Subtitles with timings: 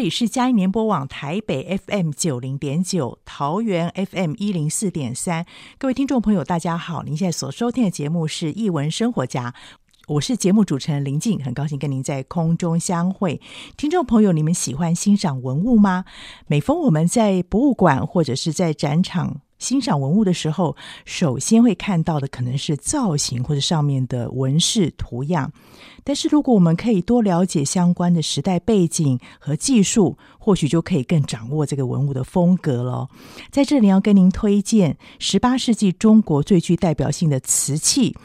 [0.00, 5.44] 这里是嘉音联播网台北 FM 九零点九、桃园 FM 一零四点三。
[5.76, 7.02] 各位听众朋友，大家好！
[7.02, 9.50] 您现在所收听的节目是《艺文生活家》。
[10.08, 13.42] 我是节目主持人林静，很高兴跟您在空中相会。
[13.76, 16.06] 听众朋友，你们喜欢欣赏文物吗？
[16.46, 25.52] 每逢我们在博物馆或者是在展场欣赏文物的时候，首先会看到的可能是造型或者上面的纹饰图样。
[26.02, 33.08] 但是如果我们可以多了解相关的时代背景和技术，或许就可以更掌握这个文物的风格了。
[33.50, 38.16] 在这里要跟您推荐十八世纪中国最具代表性的瓷器。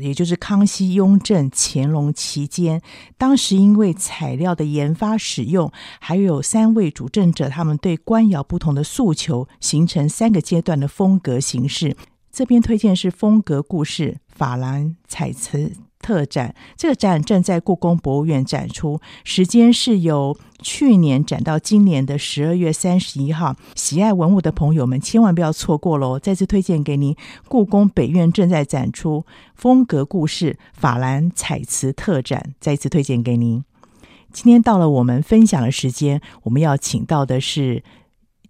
[0.00, 2.80] 也就是康熙、雍正、乾隆期间，
[3.16, 5.70] 当时因为材料的研发使用，
[6.00, 11.96] 还有三位主政者他们对官窑不同的诉求，形成三个阶段的风格形式。
[12.32, 23.56] 这边推荐是风格故事珐琅彩瓷特展，这个展正在故宫博物院展出，时间是由去年展到今年的十二月三十一号。
[23.74, 26.18] 喜爱文物的朋友们千万不要错过喽！
[26.18, 27.16] 再次推荐给您，
[27.48, 29.24] 故宫北院正在展出
[29.54, 33.64] 风格故事珐琅彩瓷特展，再次推荐给您。
[34.30, 37.82] 今天到了我们分享的时间，我们要请到的是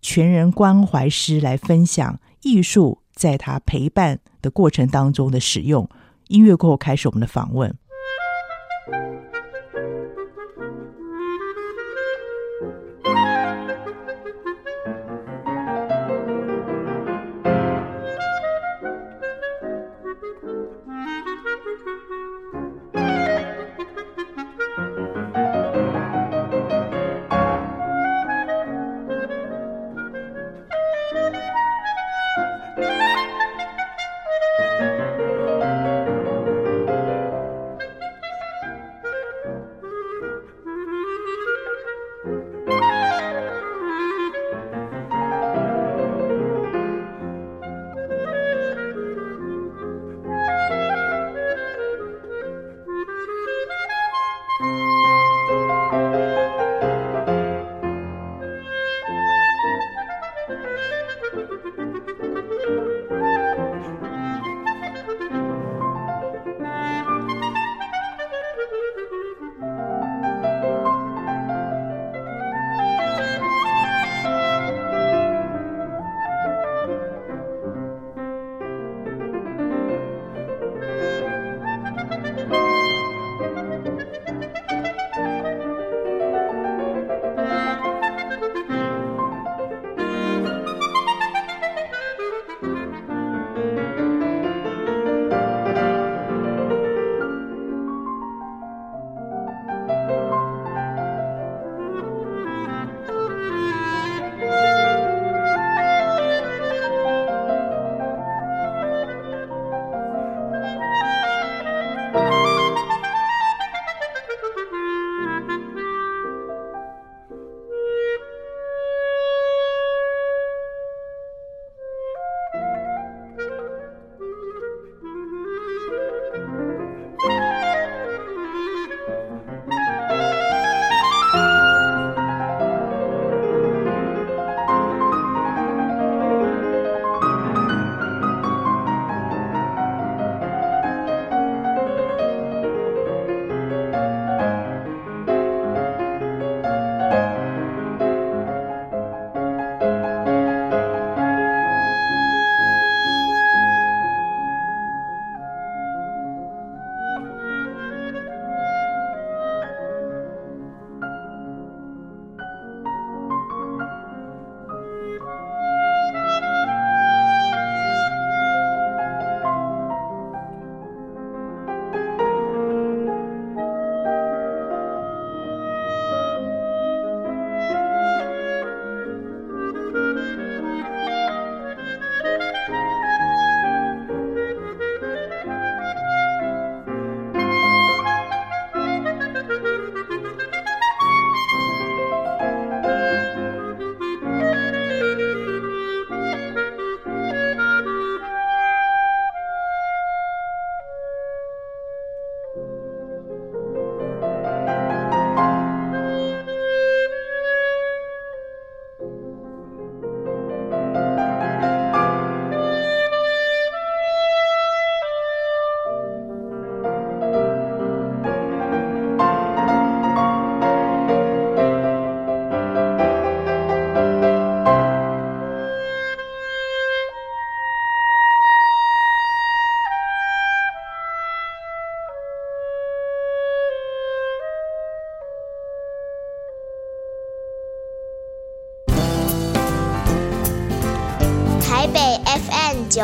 [0.01, 5.89] 全人关怀师来分享艺术在他陪伴的过程当中的使用。
[6.29, 7.75] 音乐过后，开始我们的访问。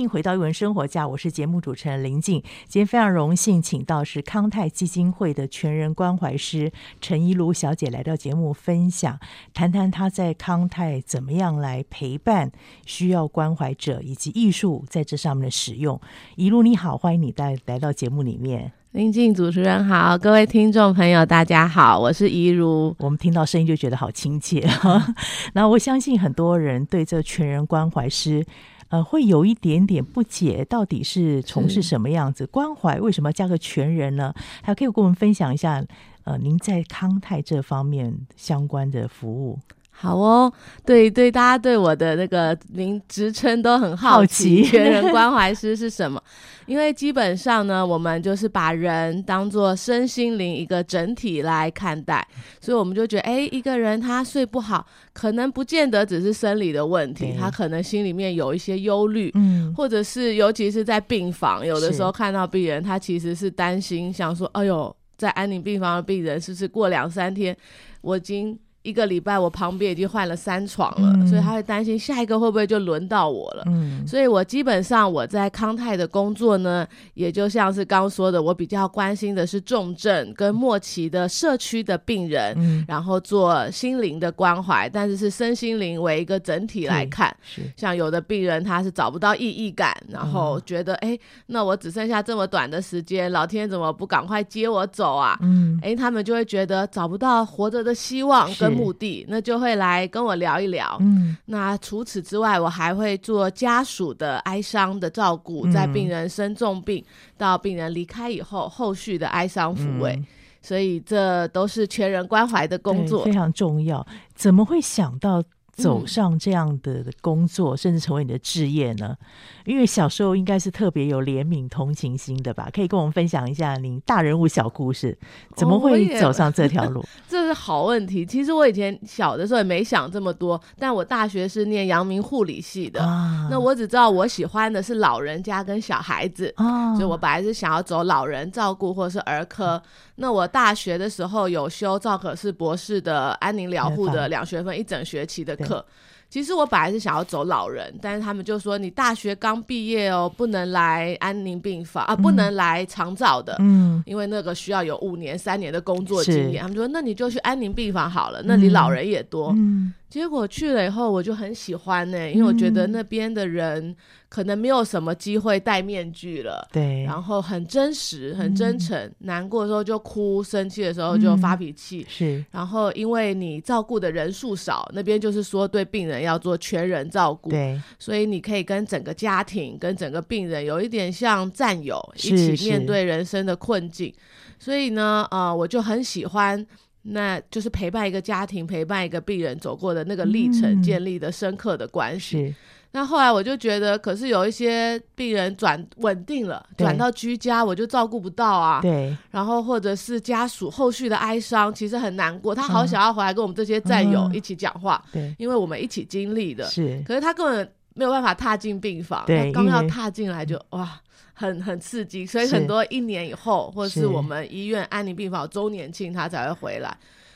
[0.00, 2.42] 迎回到《一文生活家》，我是节目主持人林静。
[2.66, 9.18] 今天非常荣幸，请到是康泰基金会的全人关怀师陈怡如小姐来到节目分享，
[9.52, 12.50] 谈谈她在康泰怎么样来陪伴
[12.86, 16.00] 需要关怀者，以及艺术在这上面的使用。
[16.36, 18.72] 怡如你好，欢迎你带来到节目里面。
[18.92, 22.94] 林静主持人好，各位听众朋友大家好，我是怡如。
[22.98, 24.66] 我们听到声音就觉得好亲切。
[25.52, 28.44] 那我相信很多人对这全人关怀师。
[28.88, 32.98] 呃，会有一点点不解，到底是从事什么样子关怀？
[33.00, 34.34] 为什么要加个全人呢？
[34.62, 35.84] 还可以跟我们分享一下，
[36.24, 39.58] 呃，您在康泰这方面相关的服务。
[40.00, 40.52] 好哦，
[40.86, 46.22] 对对，大家对我的那个名职称都很好奇，全人 关怀师是什么？
[46.66, 52.24] 因为基本上呢，我们就是把人当做身心灵一个整体来看待，
[52.60, 67.56] 所以我们就觉得，哎，一个人他睡不好，可能不见得只是生理的问题，他可能心里面有一些忧虑，嗯，或者是尤其是在病房，有的时候看到病人，他其实是担心，想说，哎呦，在安宁病房的病人是不是过两三天，
[68.02, 68.56] 我已经。
[68.88, 73.64] 一个礼拜，我旁边已经换了三床了，嗯，所以他会担心下一个会不会就轮到我了。
[73.66, 87.36] 嗯，所以我基本上我在康泰的工作呢，也就像是刚刚说的，我比较关心的是重症跟末期的社区的病人，嗯，然后做心灵的关怀，但是是身心灵为一个整体来看。
[87.42, 91.18] 是，像有的病人他是找不到意义感，然后觉得哎，嗯，
[91.48, 95.38] 那我只剩下这么短的时间，老天怎么不赶快接我走啊？
[95.42, 98.77] 嗯，哎，他们就会觉得找不到活着的希望跟。
[98.78, 100.96] 目的，那就会来跟我聊一聊。
[101.00, 107.04] 嗯，那除此之外，我还会做家属的哀伤的照顾，在病人生重病
[107.36, 110.26] 到病人离开以后，后续的哀伤抚慰，嗯，
[110.62, 114.06] 所以这都是全人关怀的工作，非常重要。
[114.34, 115.42] 怎么会想到
[115.78, 119.16] 走上这样的工作，嗯，甚至成为你的职业呢？
[119.64, 122.68] 因为小时候应该是特别有怜悯同情心的吧？
[122.72, 125.16] 可以跟我们分享一下您大人物小故事，
[125.56, 127.00] 怎么会走上这条路？
[127.00, 128.26] 哦、 这是好问题。
[128.26, 139.66] 其实我以前小的时候也没想这么多，但我大学是念阳明护理系的，啊、那我只知道我喜欢的是老人家跟小孩子，啊、所以我本来是想要走老人照顾或者是儿科。
[139.66, 139.82] 啊、
[140.20, 145.84] 那我大学的时候有修赵可是博士的安宁疗护的两学分一整学期的课。
[146.28, 156.60] 其实我本来是想要走老人，但是他们就说，你大学刚毕业哦，不能来安宁病房啊，不能来长照的，嗯，因为那个需要有五年、三年的工作经验。
[156.60, 159.54] 他们说，那你就去安宁病房好了，那里老人也多。
[159.56, 163.96] 嗯，结果去了以后，我就很喜欢呢、欸，因为我觉得那边的人。
[164.30, 172.44] 可能没有什么机会戴面具了，对，然后很真实，很真诚，嗯、难过的时候就哭，生气的时候就发脾气，嗯、是。
[172.50, 184.12] 然后因为你照顾的人数少，那边就是说对病人要做全人照顾，对，所以你可以跟整个家庭、跟整个病人有一点像战友，一起面对人生的困境。
[184.58, 186.66] 所以呢，呃，我就很喜欢，
[187.02, 192.54] 那就是陪伴一个家庭、陪伴一个病人走过的那个历程，嗯、建立的深刻的关系。
[192.90, 198.80] 那后来我就觉得，可是有一些病人转稳定了，转到居家，我就照顾不到啊。
[198.80, 199.14] 对。
[199.30, 202.54] 然后或者是家属后续的哀伤，其实很难过。
[202.54, 206.64] 他好想要回来跟我们这些战友一起讲话，对、嗯，因为我们一起经历的。
[206.64, 207.02] 是。
[207.06, 210.98] 可是他根本没有办法踏进病房，对，刚要踏进来就哇，
[211.38, 212.26] 很很刺激。
[212.26, 216.94] 所以很多一年以后，或者是我们医院安宁病房周年庆，他才会回来。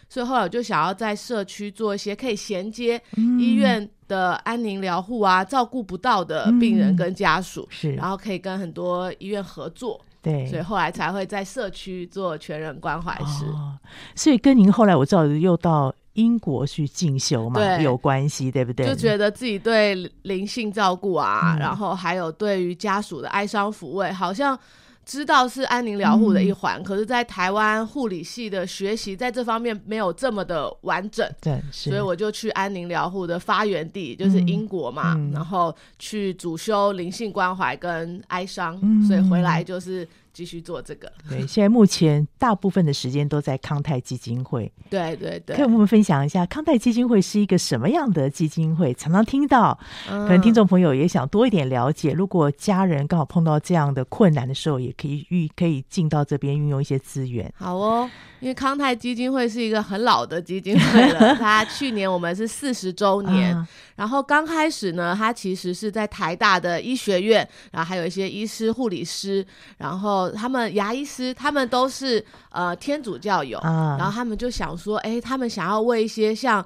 [0.08, 3.00] 所以后来我就想要在社区做一些可以衔接
[3.38, 13.46] 医院的安宁疗护啊，照顾不到的病人跟家属，是，然后可以跟很多医院合作，对，所以后来才会在社区做全人关怀师。
[13.46, 13.78] 哦，
[14.14, 18.86] 所以跟您后来我知道又到英国去进修嘛，有关系，对不对？
[18.86, 24.58] 就觉得自己对灵性照顾啊，嗯，然后还有对于家属的哀伤抚慰，好像。
[25.04, 41.12] 知道是安宁疗护的一环，嗯，可是，在台湾护理系的学习在这方面没有这么的完整，对，所以我就去安宁疗护的发源地，就是英国嘛，嗯，然后去主修灵性关怀跟哀伤，嗯，所以回来就是继续做这个。
[41.28, 44.70] 对，现在目前大部分的时间都在康泰基金会。
[44.88, 48.92] 对对对，可以跟我们分享一下康泰基金会是一个什么样的基金会？
[48.94, 52.12] 常常听到，可能听众朋友也想多一点了解。
[52.12, 57.52] 如果家人刚好碰到这样的困难的时候，也可以运可以进到这边运用一些资源。
[57.56, 58.10] 好哦，
[58.40, 63.56] 因为康泰基金会是一个很老的基金会了， 它去年我们是四十周年。
[63.56, 69.46] 啊然后刚开始呢，他其实是在台大的医学院，然后还有一些医师、护理师，
[69.78, 76.64] 然后他们牙医师，他们都是呃天主教友，然后他们就想说，哎，他们想要为一些像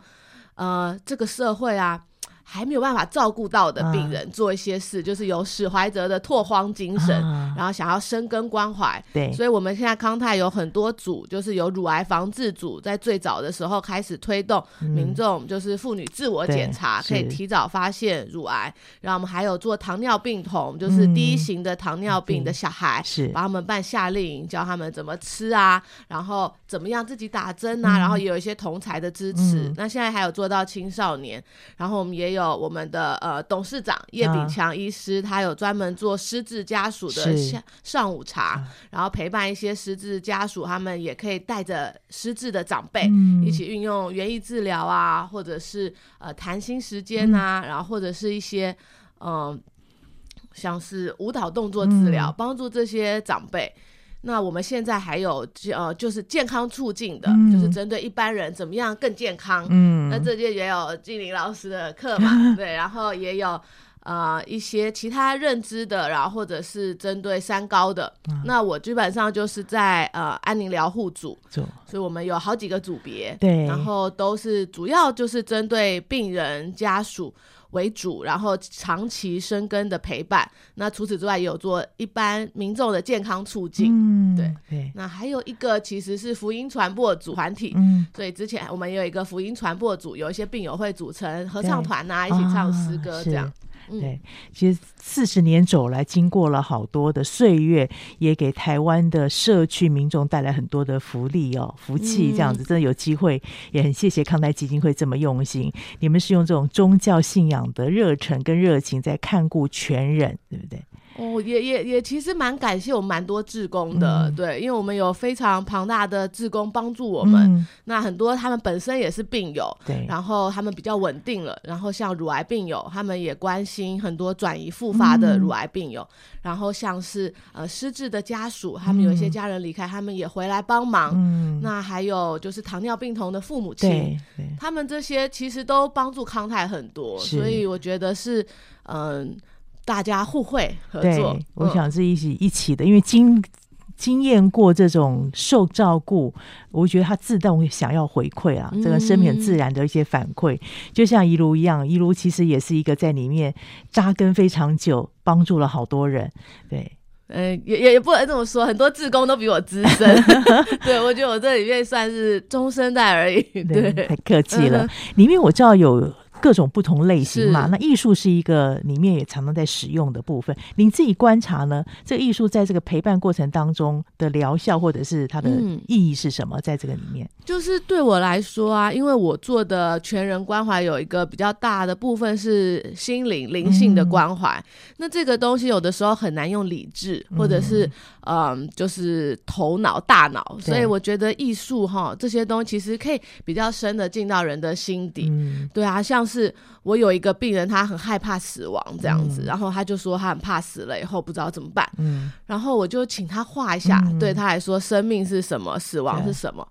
[0.54, 2.00] 呃这个社会啊。
[2.48, 7.20] 还没有办法照顾到的病人，做一些事，就是有史怀哲的拓荒精神，
[7.56, 9.04] 然后想要深耕关怀。
[9.12, 18.72] 对，所以我们现在康泰有很多组，就是有乳癌防治组，在最早的时候开始推动民众，就是妇女自我检查，可以提早发现乳癌。
[19.00, 29.72] 然后我们还有做糖尿病童，就是第一型的糖尿病的小孩，是把他们办夏令营，教他们怎么吃啊，然后怎么样自己打针啊，然后也有一些同才的支持。
[29.76, 31.42] 那现在还有做到青少年，
[31.76, 32.35] 然后我们也有。
[32.36, 43.10] 有我们的呃董事长叶炳强医师，他有专门做失智家属的下上午茶，然后陪伴一些失智家属，他们也可以带着失智的长辈
[43.44, 48.76] 一起运用园艺治疗啊，或者是呃谈心时间啊，然后或者是一些
[49.20, 49.60] 嗯
[50.52, 53.74] 像是舞蹈动作治疗，帮助这些长辈。
[54.26, 59.64] 那我们现在还有呃，就是健康促进的，嗯、就是针对一般人怎么样更健康。
[59.70, 62.28] 嗯，那这届也有静玲老师的课嘛，
[62.58, 63.60] 对，然后也有
[64.00, 68.12] 呃一些其他认知的，然后或者是针对三高的。
[68.28, 77.32] 嗯、那我基本上就是在呃安宁疗护组，做所以我们有好几个组别，对，然后都是主要就是针对病人家属
[77.70, 80.48] 为主，然后长期生根的陪伴。
[80.74, 83.90] 那除此之外，也有做一般民众的健康促进。
[83.92, 84.92] 嗯，对对。
[84.94, 87.72] 那还有一个其实是福音传播组团体。
[87.76, 93.52] 嗯，所以之前我们也有一个福音传播组，有一些病友会组成合唱团啊，一起唱诗歌这样。
[93.88, 94.20] 对，
[94.52, 97.88] 其实四十年走来，经过了好多的岁月，
[98.18, 102.32] 也给台湾的社区民众带来很多的福利哦、福气。
[102.32, 103.40] 这样子，真的有机会，
[103.72, 105.72] 也很谢谢康泰基金会这么用心。
[106.00, 110.82] 你们是用这种宗教信仰的热忱跟热情，在看顾全人，对不对？
[111.18, 117.42] 哦，也也也，其实蛮感谢我们蛮多志工的，嗯、对，因为我们有非常庞大的志工帮助我们。
[117.54, 121.58] 嗯、那很多他们本身也是病友，对，然后他们比较稳定了。
[121.64, 126.02] 然后像乳癌病友，他们也关心很多转移复发的乳癌病友。
[126.02, 131.12] 嗯、然后像是呃失智的家属，他们有一些家人离开，嗯、他们也回来帮忙。
[131.14, 134.20] 嗯、那还有就是糖尿病童的父母亲，
[134.58, 138.46] 他们这些其实都帮助康泰很多，所以我觉得是
[138.84, 138.98] 嗯。
[139.08, 139.26] 呃
[139.86, 143.42] 大家互惠合作，对，我想是一起一起的，嗯、因为经
[143.96, 146.34] 经验过这种受照顾，
[146.72, 150.60] 我觉得他自动想要回馈啊，这个生命自然的一些反馈，嗯、
[150.92, 153.54] 就像一如一样，一如其实也是一个在里面
[153.88, 156.30] 扎根非常久，帮助了好多人。
[156.68, 156.90] 对，
[157.28, 160.22] 嗯，也也也不能这么说，很多志工都比我资深，
[160.84, 164.06] 对，我觉得我这里面算是中生代而已，对，对。
[164.08, 164.84] 太客气了。
[164.84, 166.12] 嗯、 里面我知道有。
[166.40, 170.54] 各种不同类型嘛，那艺术是一个里面也常常在使用的部分。
[170.76, 175.50] 您自己观察呢，这个艺术在这个陪伴过程当中的疗效，或者是它的
[175.86, 176.60] 意义是什么？
[176.60, 184.58] 在这个里面，就是对我来说啊，因为我做的全人关怀有一个比较大的部分是心灵灵性的关怀。
[184.58, 184.64] 嗯、
[184.98, 187.86] 那这个东西有的时候很难用理智，或者是
[188.20, 190.58] 嗯、呃，就是头脑大脑。
[190.60, 195.28] 所以我觉得艺术哈这些东西其实可以比较深的进到人的心底。
[195.30, 196.25] 嗯、对啊，像。
[196.26, 196.52] 是
[196.82, 206.66] 我有一个病人，他很害怕死亡这样子，嗯、然后他就说他很怕死了以后不知道怎么办，嗯、然后我就请他画一下，嗯、对他来说生命是什么，死亡是什么，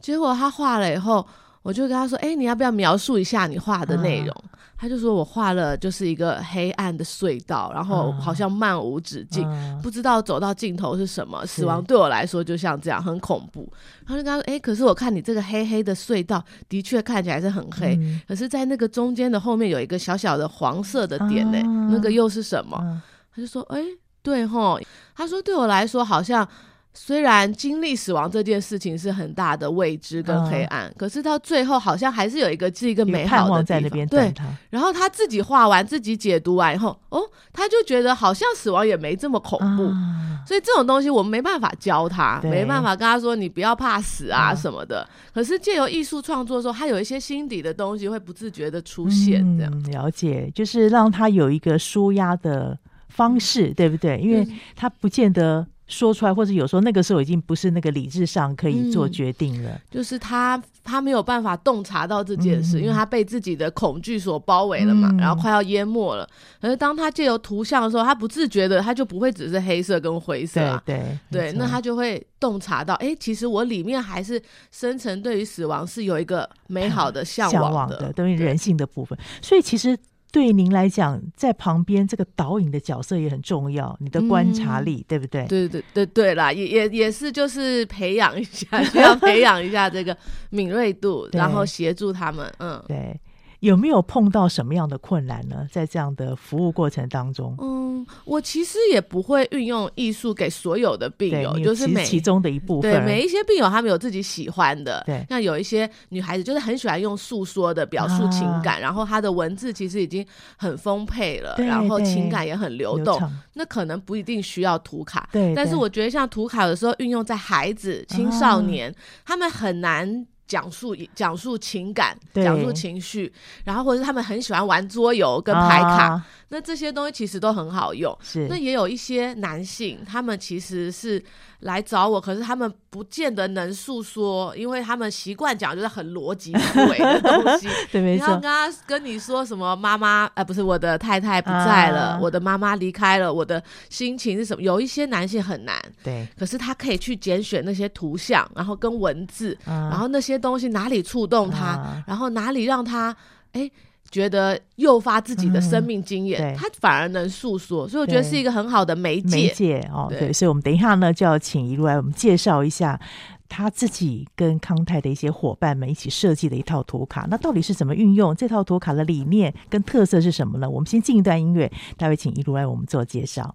[0.00, 1.26] 结果他画了以后，
[1.62, 4.28] 我就跟他说，哎，你要不要描述一下你画的内容？
[4.30, 11.44] 啊他就说：“我画了就是一个黑暗的隧道，然后好像漫无止境，嗯、不知道走到尽头是什么。
[11.44, 13.70] 死亡对我来说就像这样，很恐怖。”
[14.06, 23.02] 然后就跟他说：“哎、欸，可是我看你这个黑黑的隧道，的确看起来是很黑，嗯、可是在那个中间的后面有一个小小的黄色的点呢，嗯、那个又是什么？”嗯、
[23.34, 23.86] 他就说：“哎、欸，
[24.22, 24.80] 对吼。”
[25.14, 26.48] 他说：“对我来说好像。”
[26.92, 34.06] 虽然经历死亡这件事情是很大的未知跟黑暗，嗯、可是到最后好像还是有一个是一个美好的地方在那边。
[34.08, 34.34] 对，
[34.70, 39.84] 然后他自己画完，自己解读完以后，哦，他就觉得好像死亡也没这么恐怖。
[39.84, 45.02] 嗯、所以这种东西我们没办法教他，没办法跟他说你不要怕死啊什么的。
[45.02, 49.40] 嗯、可是借由艺术创作的时候，他有一些心底的东西会不自觉的出现。
[49.56, 52.76] 这样、嗯、了解，就是让他有一个舒压的
[53.08, 54.18] 方式，对不对？
[54.18, 54.44] 因为
[54.74, 55.64] 他不见得。
[55.90, 66.26] 说出来，或者有时候那个时候已经不是那个理智上可以做决定了，嗯、就是他他没有办法洞察到这件事，嗯、因为他被自己的恐惧所包围了嘛，嗯、然后快要淹没了。
[66.60, 79.18] 可是当他借由图像的时候，他不自觉的，他就不会只是黑色跟灰色、啊，对对，对，那他就会洞察到，哎、欸，其实我里面还是深层对于死亡是有一个美好的向往的，的，对于人性的部分。
[79.42, 79.98] 所以其实。
[80.32, 85.46] 对您来讲，在旁边这个导引的角色也很重要，你的观察力，嗯、对不对？
[85.46, 90.16] 对对对对啦，也也也是，就是培养一下，需要培养一下这个
[90.50, 93.20] 敏锐度， 然后协助他们，嗯，对。
[93.60, 95.66] 有没有碰到什么样的困难呢？
[95.70, 102.90] 在这样的服务过程当中，嗯，我其实也不会运用艺术给所有的病友，就是每其中的一部分。
[102.90, 105.24] 对，每一些病友他们有自己喜欢的，对。
[105.28, 110.26] 像有一些女孩子就是很喜欢用诉说的表述情感，啊、然后她的文字其实已经
[110.56, 115.28] 很丰沛了，然后情感也很流动，流那可能不一定需要图卡。
[115.32, 120.26] 对，但是我觉得像图卡有时候运用在孩子、青少年，啊、他们很难。
[120.50, 123.32] 讲述讲述情感，讲述情绪，
[123.64, 128.16] 然后或者是他们很喜欢玩桌游跟牌卡，啊、那这些东西其实都很好用。
[128.20, 131.22] 是，那也有一些男性，他们其实是。
[131.60, 137.68] 来找我，可是他们不见得能诉说，因为他们习惯讲就是很逻辑思维的东西。
[137.92, 138.26] 对，没错。
[138.26, 144.62] 然后跟他跟你说什么妈妈，呃，不是我的太太不在了，啊、我的妈妈离开了，我的心情是什么？
[144.62, 146.26] 有一些男性很难，对。
[146.38, 153.14] 可是他可以去拣选那些图像，然后跟文字，啊、然后那些东西哪里触动他，啊、然后哪里让他，
[153.52, 153.70] 哎。
[154.10, 159.36] 觉得诱发自己的生命经验，嗯、他反而能诉说，所以我觉得是一个很好的媒介。
[159.36, 163.00] 媒介哦，对，对，所以我们等一下呢，就要请一路来我们介绍一下
[163.48, 167.26] 他自己跟康泰的一些伙伴们一起设计的一套图卡。
[167.30, 170.68] 那到底是怎么运用这套图卡的理念跟特色是什么呢？
[170.68, 173.54] 我们先进一段音乐，待会请一路来我们做介绍。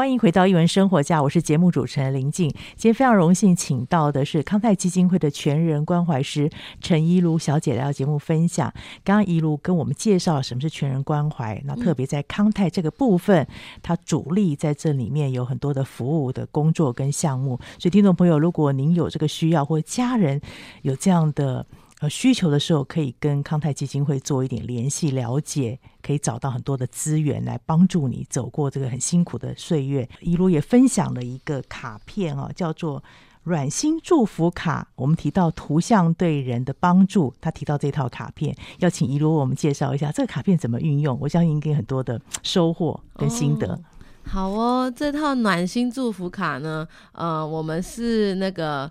[0.00, 2.48] 欢迎回到一文生活家，我是节目主持人林静。
[2.48, 6.48] 今天非常荣幸请到的是康泰基金会的全人关怀师
[6.80, 8.72] 陈怡如小姐来到节目分享。
[9.04, 13.46] 刚刚一如跟我们介绍了什么是全人关怀，那特别在康泰这个部分，
[13.82, 17.58] 它主力在这里面有很多的服务的工作跟项目。
[17.78, 20.40] 所以听众朋友，如果您有这个需要，或家人
[20.80, 21.66] 有这样的。
[22.00, 30.08] 呃，需求的时候可以跟康泰基金会做一点联系，了解，可以找到很多的资源来帮助你走过这个很辛苦的岁月。
[30.22, 33.04] 怡如也分享了一个卡片啊，叫做
[33.44, 34.88] “暖心祝福卡”。
[34.96, 41.18] 我们提到图像对人的帮助，他提到这套卡片，要请怡如为我们介绍一下这个卡片怎么运用。
[41.20, 43.78] 我相信应该很多的收获跟心得。
[44.24, 48.90] 好哦，这套暖心祝福卡呢，呃，我们是那个。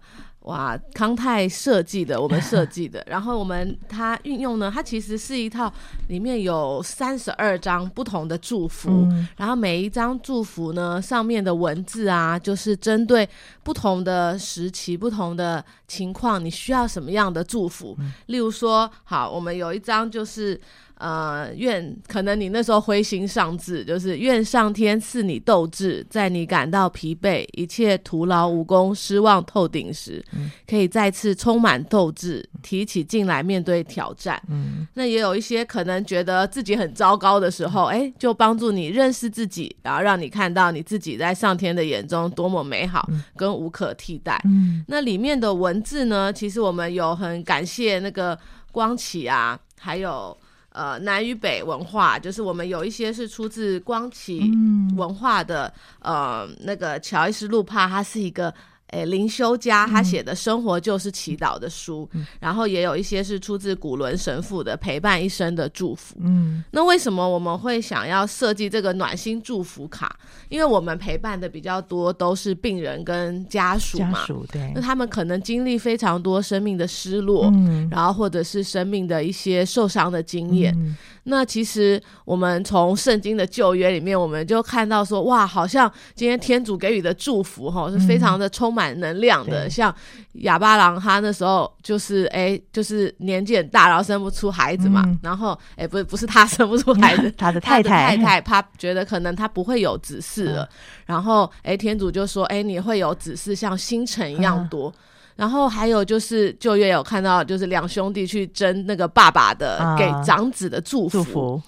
[0.50, 5.72] 哇，康泰设计的，我们设计的，然后我们它运用呢，它其实是一套
[6.08, 13.30] 里面有三十二张不同的祝福，嗯，然后每一张祝福呢，上面的文字啊，就是针对
[13.62, 17.96] 不同的时期、不同的情况，你需要什么样的祝福？
[18.00, 20.60] 嗯，例如说，好，我们有一张就是。
[21.00, 34.42] 呃，愿可能你那时候灰心丧志，就是愿上天赐你斗志，在你感到疲惫、一切徒劳无功、失望透顶时，嗯、可以再次充满斗志，提起劲来面对挑战。
[34.50, 44.38] 嗯，那也有一些可能觉得自己很糟糕的时候，哎、欸，就帮助你认识自己，然后让你看到你自己在上天的眼中多么美好跟无可替代。
[44.44, 48.38] 嗯，那里面的文字呢，其实我们有很感谢那个
[48.74, 50.38] 光启啊，还有。
[50.80, 54.50] 呃，南与北文化，就是我们有一些是出自光启
[54.96, 58.54] 文化的，嗯、呃，那个乔伊斯路帕，他是一个。
[58.92, 66.16] 诶，灵修家他写的生活就是祈祷的书，嗯，然后也有一些是出自古伦神父的陪伴一生的祝福。
[66.20, 70.16] 嗯，那为什么我们会想要设计这个暖心祝福卡？
[70.50, 80.74] 因为我们陪伴的比较多都是病人跟家属嘛，家属，对，那他们可能经历非常多生命的失落，嗯，然后或者是生命的一些受伤的经验。
[80.78, 89.66] 嗯那其实我们从圣经的旧约里面，我们就看到说，哇，好像今天天主给予的祝福哈，是非常的充满能量的。
[89.66, 89.94] 嗯、像
[90.34, 100.70] 哑巴郎他那时候就是哎，就是年纪很大，然后生不出孩子嘛，嗯、然后哎，不是不是他生不出孩子，嗯、他的太太太太他觉得可能他不会有子嗣了，嗯、
[101.08, 104.90] 然后哎，天主就说，哎，你会有子嗣，像星辰一样多。
[104.90, 104.94] 嗯
[105.40, 111.62] 然后还有就是旧约有看到，就是两兄弟去争那个爸爸的给长子的祝福，啊、祝福，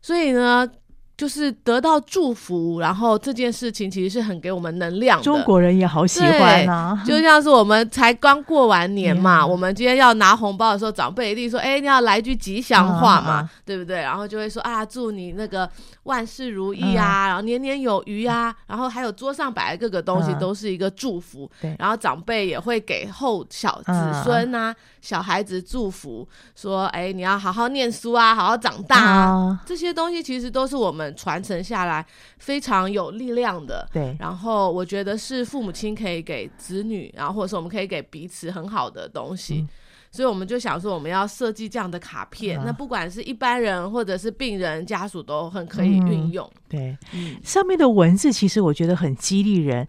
[0.00, 0.66] 所以呢。
[1.18, 5.24] 就是得到祝福，然后这件事情其实是很给我们能量的。
[5.24, 15.68] 中国人也好喜欢啊， 就像是我们才刚过完年嘛，嗯、我们今天要拿红包的时候，长辈一定说：“哎，你要来句吉祥话嘛，啊、对不对？”然后就会说：“啊，祝你那个
[16.04, 18.50] 万事如意啊，嗯、然后年年有余啊。
[18.50, 21.50] 嗯”然后还有桌上摆的各个东西都是一个祝福。
[21.62, 29.30] 嗯，然后长辈也会给后小子孙啊、嗯、小孩子祝福，说：“哎，你要好好念书啊，好好长大啊。
[29.32, 31.07] 嗯”这些东西其实都是我们。
[31.16, 32.04] 传承下来
[32.38, 34.16] 非常有力量的，对。
[34.18, 39.68] 然后我觉得是父母亲可以给子女，然后或者是我们可以给彼此很好的东西，嗯、
[40.10, 46.44] 所以我们就想说我们要设计这样的卡片，嗯、那不管是一般人或者是病人家属都很可以运用。
[46.54, 49.86] 嗯、对，嗯、上面的文字其实我觉得很激励人。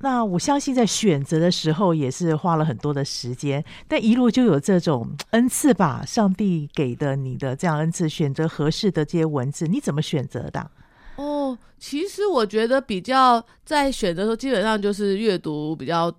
[0.00, 10.70] 那我相信在选择的时候也是花了很多的时间，但一路就有这种恩赐吧，上帝给的你的这样恩赐，选择合适的这些文字，你怎么选择的？
[11.16, 16.12] 哦，其实我觉得比较在选择的时候，基本上就是阅读比较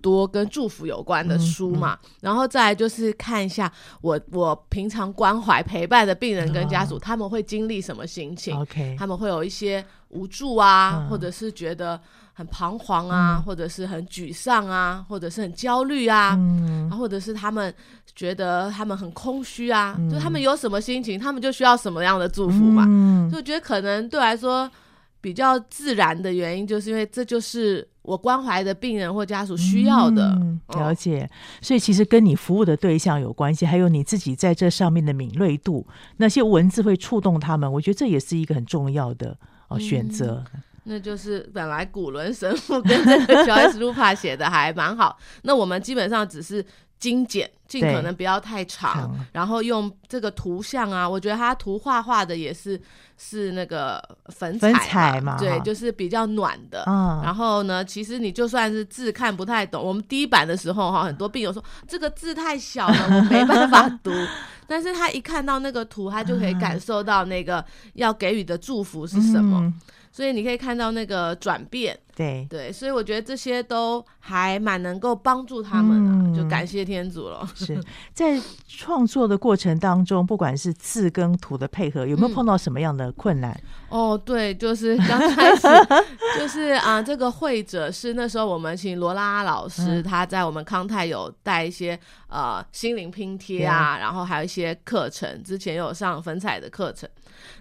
[0.00, 3.70] 多跟祝福有关的书嘛，嗯嗯、然后再来就是看一下
[4.00, 12.00] 我我平常关怀陪伴的病人跟家属，哦、他们会经历什么心情？OK，他们会有一些无助啊，嗯、或者是觉得。
[12.38, 17.74] 很彷徨啊，嗯、或者是很沮丧啊，或者是很焦虑啊，嗯、或者是他们
[18.14, 22.84] 觉得他们很空虚啊，嗯、就他们有什么心情，他们就需要什么样的祝福嘛。
[22.86, 24.70] 嗯、所以我觉得可能对我来说
[25.18, 30.28] 比较自然的原因，就是因为这就是我关怀的病人或家属需要的。
[30.36, 31.28] 嗯、了解，哦、
[31.62, 35.86] 所以其实跟你服务的对象有关系，还有你自己在这上面的敏锐度，
[36.18, 39.34] 那些文字会触动他们，我觉得这也是一个很重要的
[39.68, 40.44] 哦选择。
[40.54, 46.64] 嗯那就是本来古伦神父跟这个小 s rupa 写的还蛮好，那我们基本上只是
[46.98, 52.80] 精简，尽可能不要太长，然后用这个图像啊，我觉得他图画画的也是
[53.18, 56.84] 是那个粉彩嘛，粉彩嘛对，就是比较暖的。
[56.86, 64.10] 嗯，然后呢，其实你就算是字看不太懂，我们第一版的时候哈，很多病友说这个字太小了，我没办法读。
[64.66, 69.60] 但是他一看到那个图，他就可以感受到那个要给予的祝福是什么。
[69.60, 69.74] 嗯
[70.16, 77.46] 所以你可以看到那个转变，对对，所以我觉得这些都还蛮能够帮助他们啊，嗯、就感谢天主了。
[77.54, 77.78] 是
[78.14, 83.52] 在创作的过程当中，不管是字跟图的配合，有没有碰到什么样的困难？
[83.90, 85.68] 嗯、 哦，对，就是刚开始，
[86.40, 97.06] 就是啊，这个会者是那时候我们请罗拉老师，嗯、他在我们康泰有带一些呃心灵拼贴啊，然后还有一些课程，之前有上粉彩的课程。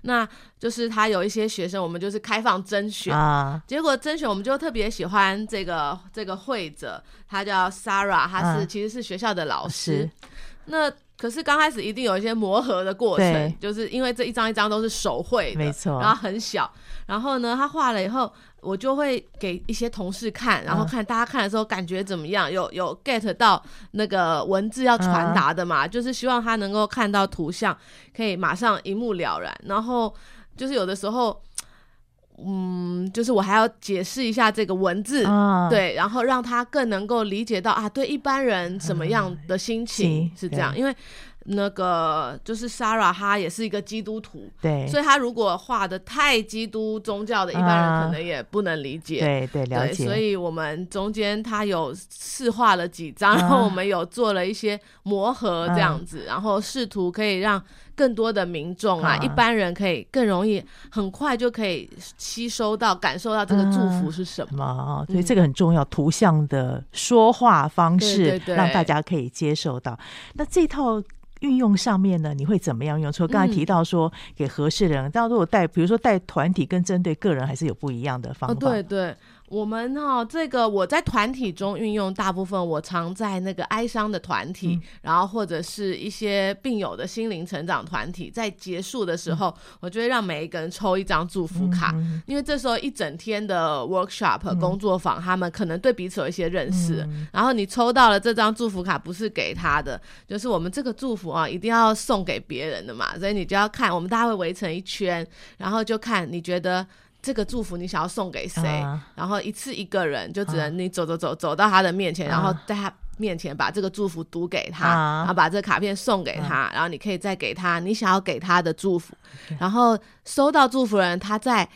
[0.02, 0.28] 那
[0.60, 10.10] 就是他有一些学生，我们就是开放甄选，啊、结果甄选我们就特别喜欢这个这个会者，他叫 Sarah，他是、啊、其实是学校的老师。
[10.66, 16.72] 那可是刚开始一定有一些磨合的过程，就是因为这一张一张都是手绘的，没错，然后很小，
[17.06, 18.32] 然后呢，他画了以后。
[18.66, 27.78] 我就会给一些同事看，然后看大家看的时候感觉怎么样，有有 get 到那个文字要传达的嘛，就是希望他能够看到图像，
[28.16, 29.56] 可以马上一目了然。
[29.66, 30.14] 然后
[30.58, 31.40] 就是有的时候，
[32.44, 35.24] 嗯，就是我还要解释一下这个文字，
[35.70, 40.96] 对，然后让他更能够理解到啊，对一般人什么样的心情是这样，因为。
[41.48, 50.06] 那个就是 Sarah，她也是一个基督徒，对，所以她如果画的太基督宗教的，一般人可能也不能理解，对对了解。
[50.06, 57.62] 所以我们中间她有试画了几张，然后我们有做了一些磨合这样子，然后试图可以让
[57.96, 65.06] 更多的民众啊，一般人可以更容易很快就可以吸收到、感受到这个祝福是什么啊。
[65.08, 69.98] 所以这个很重要，图像的说话方式让大家可以接受到。
[70.34, 71.02] 那这套。
[71.46, 73.12] 运用上面呢，你会怎么样用？
[73.12, 78.54] 除了刚才提到说给合适的人，但如果带，比如说带团体跟针对个人，还是有不一样的方法。
[78.54, 79.16] 哦、对对。
[79.56, 105.26] 我们哈、哦，这个我在团体中运用，大部分我常在那个哀伤的团体，嗯、然后或者是一些病友的心灵成长团体，在结束的时候，嗯、我就会让每一个人抽一张祝福卡，嗯、因为这时候一整天的 workshop、嗯、工作坊，他们可能对彼此有一些认识，嗯、然后你抽到了这张祝福卡，不是给他的，就是我们这个祝福啊，一定要送给别人的嘛，所以你就要看，我们大家会围成一圈，
[105.60, 106.86] 然后就看你觉得。
[107.26, 108.62] 这个祝福你想要送给谁？
[108.82, 119.16] 啊、然后一次一个人，就只能你走走走走到他的面前，啊、然后在他面前把这个祝福读给他，啊、然后把这个卡片送给他，啊、然后你可以再给他你想要给他的祝福，
[119.50, 121.68] 啊、然后收到祝福人他在。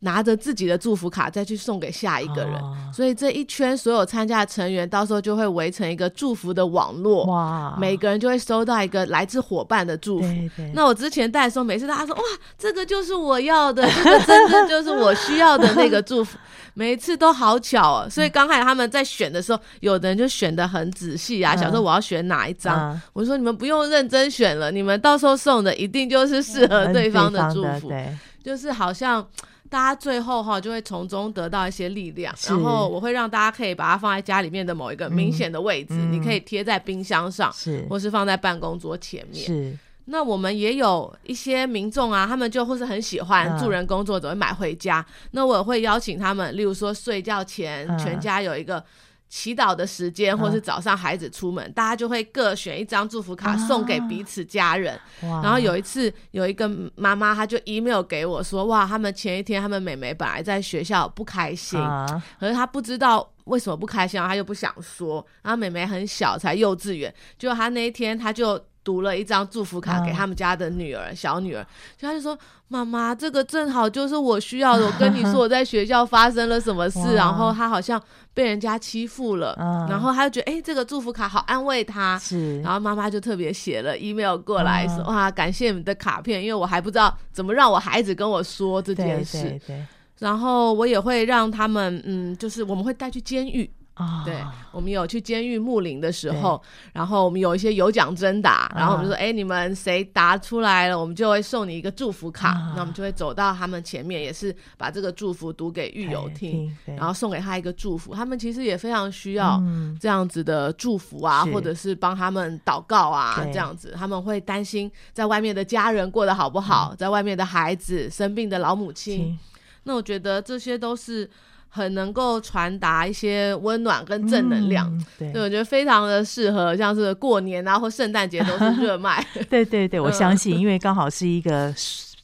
[0.00, 7.76] 拿着自己的祝福卡再去送给下一个人，哦、所以这一圈所有参加的成员到时候就会围成一个祝福的网络，哇！
[7.80, 10.28] 每个人就会收到一个来自伙伴的祝福。
[10.72, 12.22] 那我之前带的时候，每次大家说哇，
[12.56, 16.38] 这个就是我要的，这个真的就是我需要的那个祝福，
[16.74, 18.08] 每一次都好巧哦。
[18.08, 22.92] 所以刚开始他们在选的时候，有的人就选的很仔细啊，想说我要选哪一张。
[22.92, 28.16] 嗯、我说你们不用认真选了，你们到时候送的一定就是适合对方的祝福，对，
[28.48, 29.28] 就是好像。
[29.70, 39.44] 大家最后哈就会从中得到一些力量，然后我会让大家可以把它放在家里面的某一个明显的位置，嗯、你可以贴在冰箱上，是或是放在办公桌前面。
[39.44, 48.82] 是那我们也有一些民众啊，他们就或是很喜欢助人工作者会买回家，嗯、那我也会邀请他们，例如说睡觉前、嗯、全家有一个。
[49.28, 54.94] 祈祷的时间，或是早上孩子出门，啊、大家就会各选一张祝福卡送给彼此家人。
[55.22, 65.24] 啊、然后有一次，有一个妈妈，她就 email 给我说：“哇，他们前一天他们妹妹本来在学校不开心，啊、可是她不知道为什么不开心，她又不想说。
[65.42, 71.62] 然后妹妹很小，才幼稚园，就她那一天，她就。”读了一张祝福卡给他们家的女儿，嗯、小女儿，
[71.98, 72.36] 就他就说
[72.68, 74.86] ：“妈妈，这个正好就是我需要的。
[74.86, 82.18] 我跟你说 我在学校发生了什么事，然后他好像被人家欺负了，嗯、然后他就觉得，哎、欸，这个祝福卡好安慰他。
[82.18, 89.42] 是，然后妈妈就特别写了 email 过来说，嗯、哇，感谢你的卡片，因为我还不知道怎么让我孩子跟我说这件事。
[89.42, 89.86] 对对对，
[90.20, 94.36] 然后我也会让他们，嗯，就是我们会带去监狱。”哦、对，
[94.70, 102.52] 我们有去监狱牧灵的时候，然后我们有一些有奖征答，然后我们就说，哎、嗯，你们谁答出来了，我们就会送你一个祝福卡。
[102.52, 108.14] 嗯、那我们就会走到他们前面，也是把这个祝福读给狱友听，然后送给他一个祝福。
[108.14, 109.62] 他们其实也非常需要
[110.00, 113.94] 这样子的祝福啊，嗯、或者是帮他们祷告啊，这样子。
[113.96, 119.38] 他们会担心在外面的家人过得好不好，嗯、在外面的孩子生病的老母亲。
[119.84, 121.28] 那我觉得这些都是
[121.68, 124.86] 很能够传达一些温暖跟正能量。
[124.92, 129.24] 嗯、对，我觉得非常的适合，像是过年啊或圣诞节都是热卖。
[129.50, 131.74] 对对对，我相信，因为刚好是一个。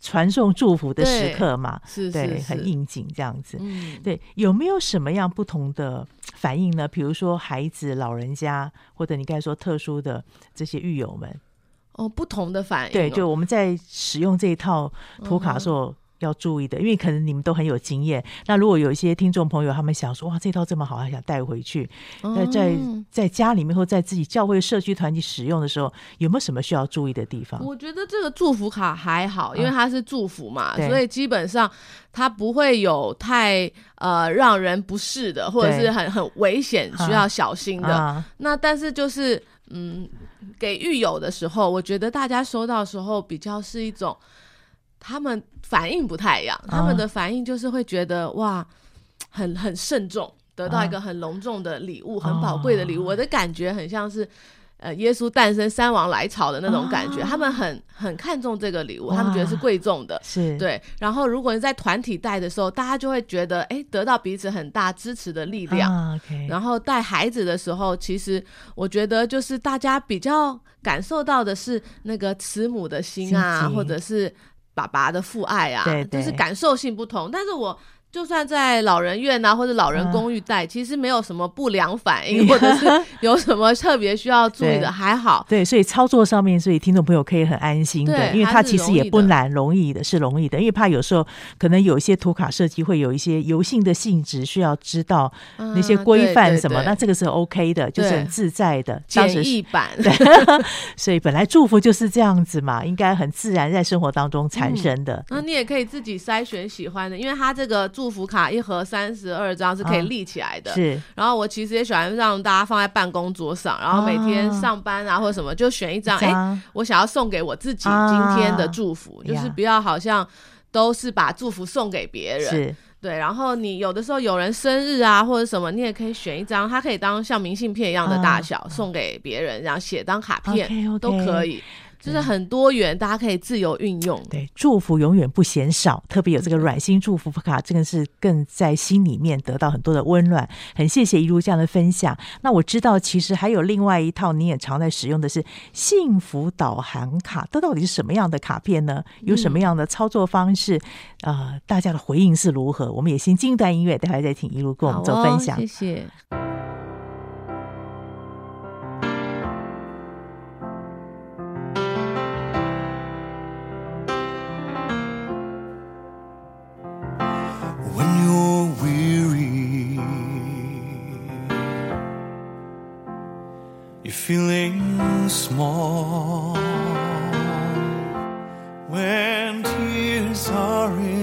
[0.06, 3.56] 传送祝福的时刻嘛， 是，对，是是很应景这样子。
[3.58, 6.86] 嗯，对，有没有什么样不同的反应呢？
[6.86, 10.22] 比如说孩子、老人家，或者你刚才说特殊的
[10.54, 11.34] 这些狱友们，
[11.92, 12.92] 哦，不同的反应、哦。
[12.92, 14.92] 对，就我们在使用这一套
[15.24, 15.86] 图卡的时候。
[15.86, 18.24] 嗯要注意的，因为可能你们都很有经验。
[18.46, 21.88] 那如果有一些听众朋友，他们想说，哇，这套这么好，还想带回去，
[22.34, 22.76] 在在
[23.10, 27.62] 在家里面或在自己教会社区团体使用的时候，有没有什么需要注意的地方？
[27.64, 31.70] 我觉得这个祝福卡还好，因为它是祝福嘛，嗯、所以基本上
[32.12, 37.94] 它不会有太呃让人不适的，或者是很很危险需要小心的。
[37.94, 40.08] 啊、那但是就是嗯，
[40.58, 44.16] 给狱友的时候，我觉得大家收到的时候比较是一种。
[45.06, 48.66] 他们反应不太一样，他们的反应就是会觉得、哦、哇，
[49.28, 53.04] 很很慎重，得到一个很隆重的礼物，哦、很宝贵的礼物。
[53.04, 54.26] 我的感觉很像是，
[54.78, 57.20] 呃，耶稣诞生，三王来朝的那种感觉。
[57.20, 60.80] 哦、他们很很看重这个礼物，他们觉得是贵重的，是对。
[60.98, 66.18] 然后，如果你在团体带的时候，大家就会觉得，哎，得到彼此很大支持的力量。
[66.48, 68.42] 然后带孩子的时候，其实
[68.74, 74.34] 我觉得就是大家比较感受到的是那个慈母的心啊，心或者是。
[74.74, 77.78] 爸爸的父爱啊，对对，就是感受性不同，但是我。
[78.14, 82.86] 就算在老人院啊，或者老人公寓带，其实没有什么不良反应， 或者是
[83.18, 85.44] 有什么特别需要注意的，还好。
[85.48, 90.60] 对，所以操作上面，所以听众朋友可以很安心的，因为它其实也不难，容易的是容易的。
[90.60, 91.26] 因为怕有时候
[91.58, 99.88] 可能有一些图卡设计会有一些油性的性质，需要知道那些规范什么，那这个是 OK 的，就是很自在的简易版。
[100.00, 100.12] 对，
[100.96, 105.24] 所以本来祝福就是这样子嘛，应该很自然在生活当中产生的。
[105.30, 108.03] 那你也可以自己筛选喜欢的，因为它这个祝。
[108.04, 111.00] 祝福卡一盒三十二张是可以立起来的，是。
[111.14, 120.28] 然后我其实也喜欢让大家放在办公桌上，然后每天上班啊或者什么就选一张，哎，我想要送给我自己今天的祝福，就是不要好像
[120.70, 122.76] 都是把祝福送给别人，是。
[123.00, 123.16] 对。
[123.16, 131.62] 然后你有的时候有人生日啊或者什么，你也可以选一张，它可以当像明信片一样的大小送给别人，然后写当卡片都可以。
[132.04, 134.22] 就是很多元，大家可以自由运用。
[134.28, 140.46] 对，祝福永远不嫌少，特别有这个软心祝福卡，这个是更在心里面得到很多的温暖。
[140.74, 142.14] 很谢谢一路这样的分享。
[142.42, 145.42] 那我知道，其实还有另外一套你也常在使用的是
[145.72, 149.02] 幸福导航卡，这到底是什么样的卡片呢？
[149.22, 150.76] 有什么样的操作方式？
[151.22, 152.92] 啊、嗯呃，大家的回应是如何？
[152.92, 155.56] 我们也先进段音乐，待会再请一路跟我们做分享。
[155.56, 156.53] 哦、谢谢。
[175.28, 176.54] small
[178.88, 181.13] when tears are in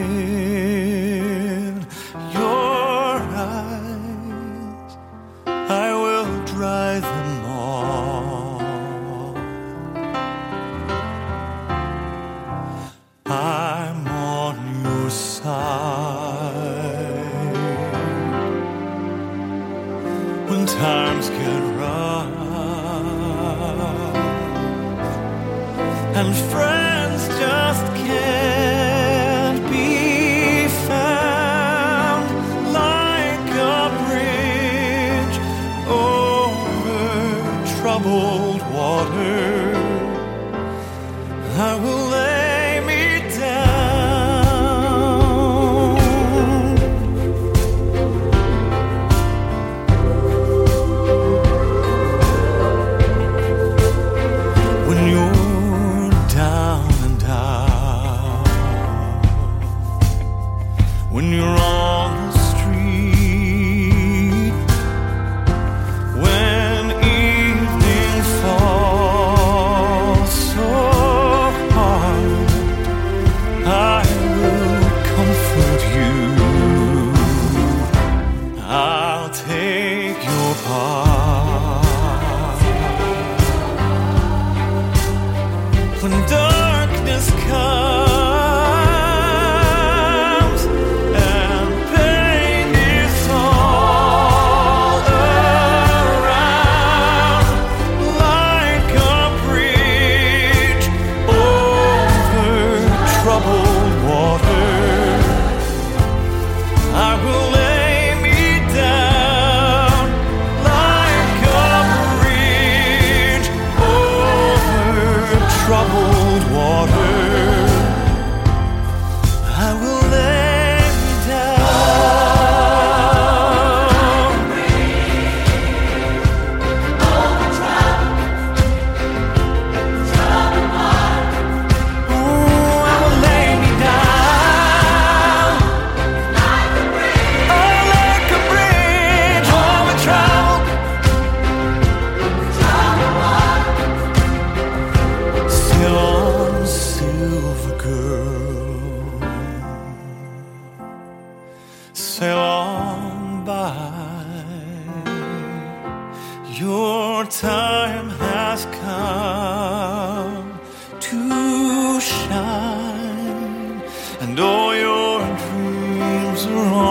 [166.54, 166.91] wrong.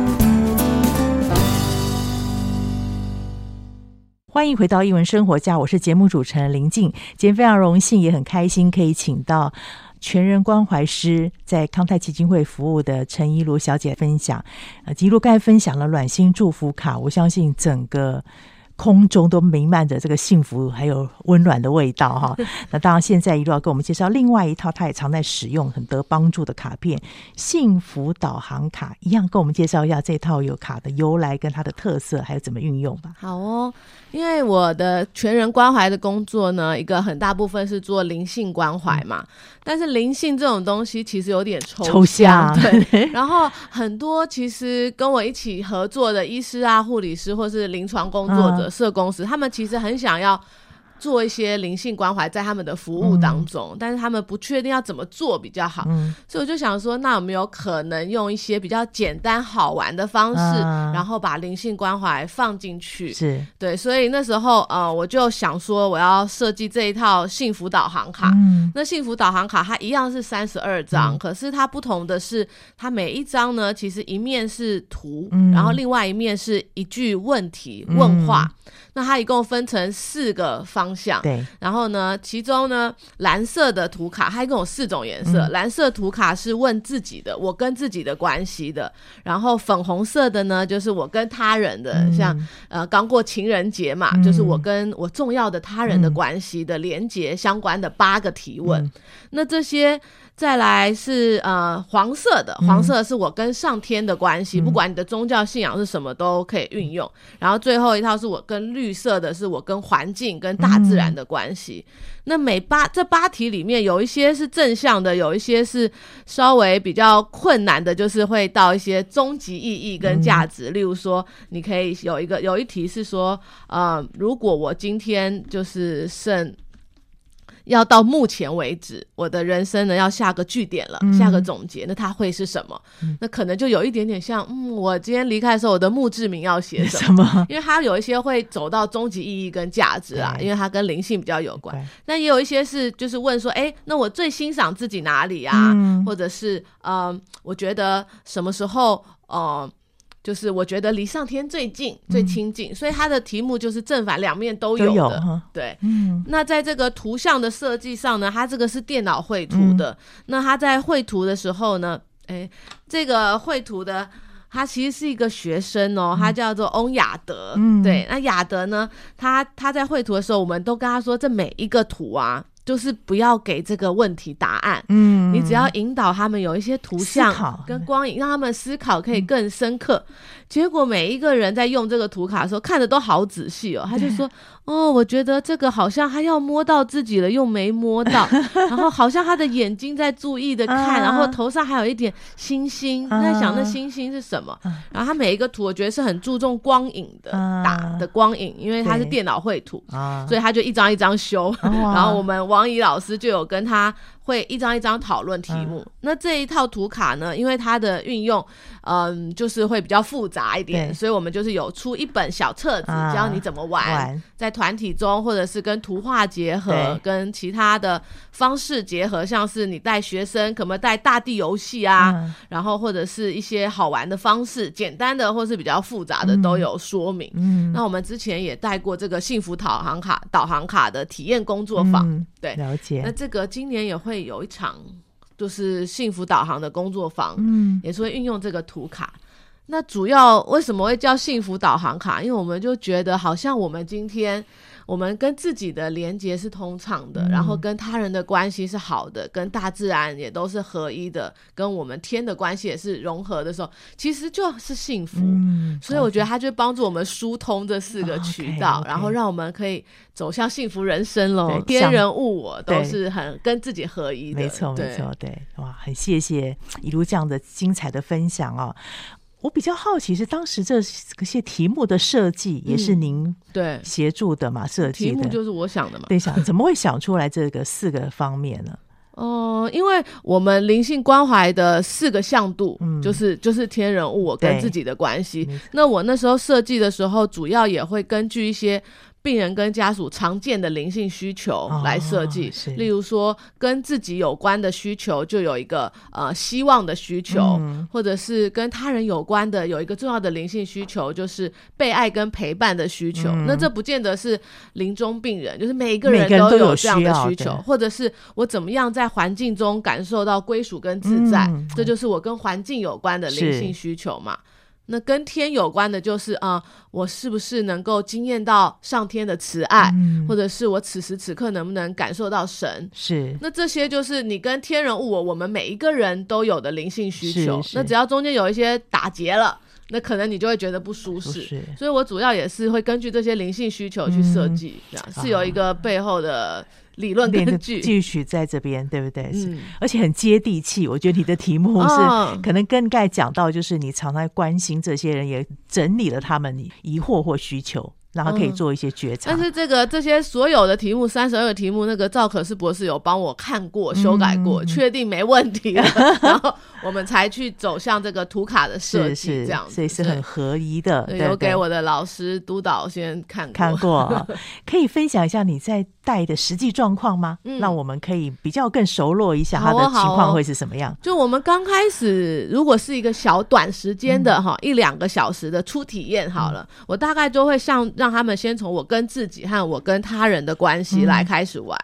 [4.33, 6.89] 欢迎回到一文生活家，我是节目主持人林静。
[7.17, 9.51] 今天非常荣幸，也很开心，可以请到
[9.99, 14.41] 全人关怀师，在康泰基金会服务的陈怡如小姐分享。
[14.85, 18.23] 呃，怡如刚才分享了暖心祝福卡，我相信整个。
[18.81, 22.35] 空中都弥漫着这个幸福还有温暖的味道哈。
[22.71, 26.99] 那当然，现在一路要给我们介绍另外一套，他也常在使用、很得帮助的卡片——
[27.37, 28.95] 幸福导航卡。
[29.01, 33.13] 一样跟我们介绍一下这套有卡的由来跟它的特色，还有怎么运用吧。
[33.19, 33.71] 好哦，
[34.09, 39.23] 因为我的全人关怀的工作呢，一个很大部分是做灵性关怀嘛。
[39.23, 39.27] 嗯、
[39.63, 43.05] 但是灵性这种东西其实有点抽象，抽象对。
[43.13, 48.67] 然后很多其实跟我一起合作的医师啊、护理师或是临床工作者。
[48.67, 50.39] 嗯社工师，他们其实很想要
[51.01, 63.11] 做一些灵性关怀在他们的服务当中，嗯、但是他们不确定要怎么做比较好，嗯、所以我就想说，那有没有可能用一些比较简单好玩的方式，啊、然后把灵性关怀放进去？
[63.11, 63.43] 是。
[63.57, 68.29] 对，所以那时候呃，我就想说，我要设计这一套幸福导航卡。
[68.35, 72.47] 嗯、那幸福导航卡它一样是三十二张，嗯、可是它不同的是，
[72.77, 78.47] 它每一张呢，其实一面是图，嗯、然后另外一面是一句问题、嗯、问话。
[78.93, 81.45] 那它一共分成四个方向，对。
[81.59, 85.39] 然后呢，其中呢，蓝色的图卡它一共有四种颜色。
[85.47, 88.91] 嗯、蓝色图卡是问自己的，我跟自己的关系的。
[89.23, 98.83] 然后粉红色的呢，就是我跟他人的，嗯、像呃刚过情人节嘛，嗯、就是我跟我重要的他人的关系的连接相关的八个提问。
[98.83, 98.91] 嗯、
[99.29, 99.99] 那这些。
[100.35, 107.05] 再来是呃黄色的，黄色是我跟上天的关系，嗯、不管你的宗教信仰是什么都可以运用。
[107.05, 111.85] 嗯、然后最后一套是我跟绿色的，是我跟环境跟大自然的关系。
[111.87, 115.91] 嗯、那每八这八题里面有一些是正向的，有一些是
[116.25, 120.71] 稍微比较困难的，就是会到一些终极意义跟价值。
[120.71, 126.51] 嗯、例如说，你可以有一个有一题是说，呃，如果我今天就是剩。
[127.65, 132.81] 要到目前为止，我的人生呢要下个句点了，嗯、下个总结，那它会是什么？
[133.03, 137.45] 嗯、那可能就有一点点像，嗯，我今天离开的时候，我的墓志铭要写什么？
[137.49, 141.75] 因为它有一些会走到终极意义跟价值啊，因为它跟灵性比较有关。
[142.05, 145.71] 那也有一些是就是问说，哎，那我最欣赏自己哪里啊？
[145.73, 149.71] 嗯、或者是，嗯、呃，我觉得什么时候，呃。
[150.23, 154.93] 就是我觉得离上天最近、嗯、最亲近，所以它的题目就是正反两面都有的。
[154.93, 159.91] 有对，嗯，那在这个图像的设计上呢，它这个是电脑绘图的。
[159.91, 159.97] 嗯、
[160.27, 162.49] 那它在绘图的时候呢，哎，
[162.87, 164.07] 这个绘图的
[164.49, 167.53] 他其实是一个学生哦，他叫做翁雅德。
[167.57, 172.45] 嗯，对，那雅德呢，他他在绘图的时候，我们都跟他说，这每一个图啊。
[172.63, 177.33] 就是不要给这个问题答案，嗯，你只要引导他们有一些图像
[177.65, 180.03] 跟光影，让他们思考可以更深刻。
[180.07, 180.13] 嗯、
[180.47, 183.85] 结果每一个人在用这个图卡的时候，看的都好仔细哦。
[183.89, 184.29] 他就说
[184.65, 188.27] ：“哦，我觉得这个好像他要摸到自己了，又没摸到，
[188.69, 194.55] 然后好像他的眼睛在注意的看，然后头上还有一点星星，在想那星星是什么。
[194.91, 197.31] 然后他每一个图，我觉得是很注重光影的
[197.65, 199.83] 打的光影，因为他是电脑绘图，
[200.27, 203.93] 所以他就一张一张修， 然后我们。”王怡老师就有跟他
[204.23, 205.79] 会一张一张讨论题目。
[205.79, 208.45] 嗯、那这一套图卡呢，因为它的运用，
[208.81, 218.01] 嗯，就是会比较复杂一点，所以我们就是有出一本小册子，教你怎么玩，在团体中，或者是跟图画结合，跟其他的
[218.31, 222.11] 方式结合，像是你带学生，可不可以带大地游戏啊？
[222.11, 227.31] 嗯、然后或者是一些好玩的方式，简单的或是比较复杂的都有说明。
[227.35, 233.01] 嗯，那我们之前也带过这个幸福导航卡导航卡的体验工作坊，嗯、对，了解。
[233.03, 234.77] 那这个今年也会有一场，
[235.37, 239.13] 就是幸福导航的工作坊，嗯，也是会运用这个图卡。
[239.67, 242.21] 那主要为什么会叫幸福导航卡？
[242.21, 244.43] 因为我们就觉得好像我们今天。
[244.91, 255.21] 我们跟自己的连接是通畅的，嗯、然后跟他人的关系是好的，跟大自然也都是合一的，跟我们天的关系也是融合的时候，其实就是幸福。
[255.21, 259.81] 嗯、所以我觉得它就帮助我们疏通这四个渠道，okay, okay 然后让我们可以
[260.13, 261.61] 走向幸福人生喽。
[261.65, 268.75] 天人物我都是很跟自己合一的，没错没错，对，哇，很谢谢一路这样的精彩的分享哦。
[269.41, 274.67] 我比较好奇是当时这些题目的设计也是您对协助的嘛？
[274.67, 276.05] 设计的题目就是我想的嘛？
[276.07, 278.77] 对，想怎么会想出来这个四个方面呢？
[279.15, 285.47] 哦、呃，因为我们灵性关怀的四个向度，嗯，就是就是天人物我跟自己的关系。
[285.73, 288.81] 那我那时候设计的时候，主要也会根据一些。
[289.23, 303.29] 病人跟家属常见的灵性需求来设计，哦、例如说跟自己有关的需求就有一个呃希望的需求，嗯、或者是跟他人有关的有一个重要的灵性需求，就是被爱跟陪伴的需求。
[303.29, 304.39] 嗯、那这不见得是
[304.73, 314.35] 临终病人，就是每一个人都有这样的需求，需或者是我怎么样在环境中感受到归属跟自在，嗯、这就是我跟环境有关的灵性需求嘛。
[314.87, 322.89] 那跟天有关的，就是啊、呃，我是不是能够惊艳到上天的慈爱，嗯、或者是我此时此刻能不能感受到神？
[322.93, 323.37] 是。
[323.39, 327.61] 那这些就是你跟天人物我，我们每一个人都有的灵性需求。
[327.73, 329.57] 那只要中间有一些打结了，
[329.89, 331.41] 那可能你就会觉得不舒适。
[331.43, 336.65] 是所以我主要也是会根据这些灵性需求去设计，嗯、这样是有一个背后的。
[337.01, 339.31] 理论根据继续在这边，对不对？
[339.33, 340.87] 嗯，而且很接地气。
[340.87, 347.93] 我觉得你的题目是可能更该讲到，就是你常常关心这些人，也整理了他们疑惑或需求。
[348.13, 355.83] 然后可以做一些觉察，但是这个这些所有的题目，三十二个题目，那个赵可士博士有帮我看过、修改过，确定没问题了，
[356.21, 361.09] 然后我们才去走向这个图卡的设计，这样子，所以是很合宜的。
[361.17, 364.27] 有给我的老师督导先看过，看过，
[364.69, 367.37] 可以分享一下你在带的实际状况吗？
[367.43, 367.59] 嗯。
[367.59, 370.95] 那我们可以比较更熟络一下他的情况会是什么样？
[371.01, 377.81] 就我们刚开始，如果是一个小短时间的哈，一两个小时的初体验好了，我大概就会像。
[377.95, 381.77] 让他们先从我跟自己和我跟他人的关系来开始玩，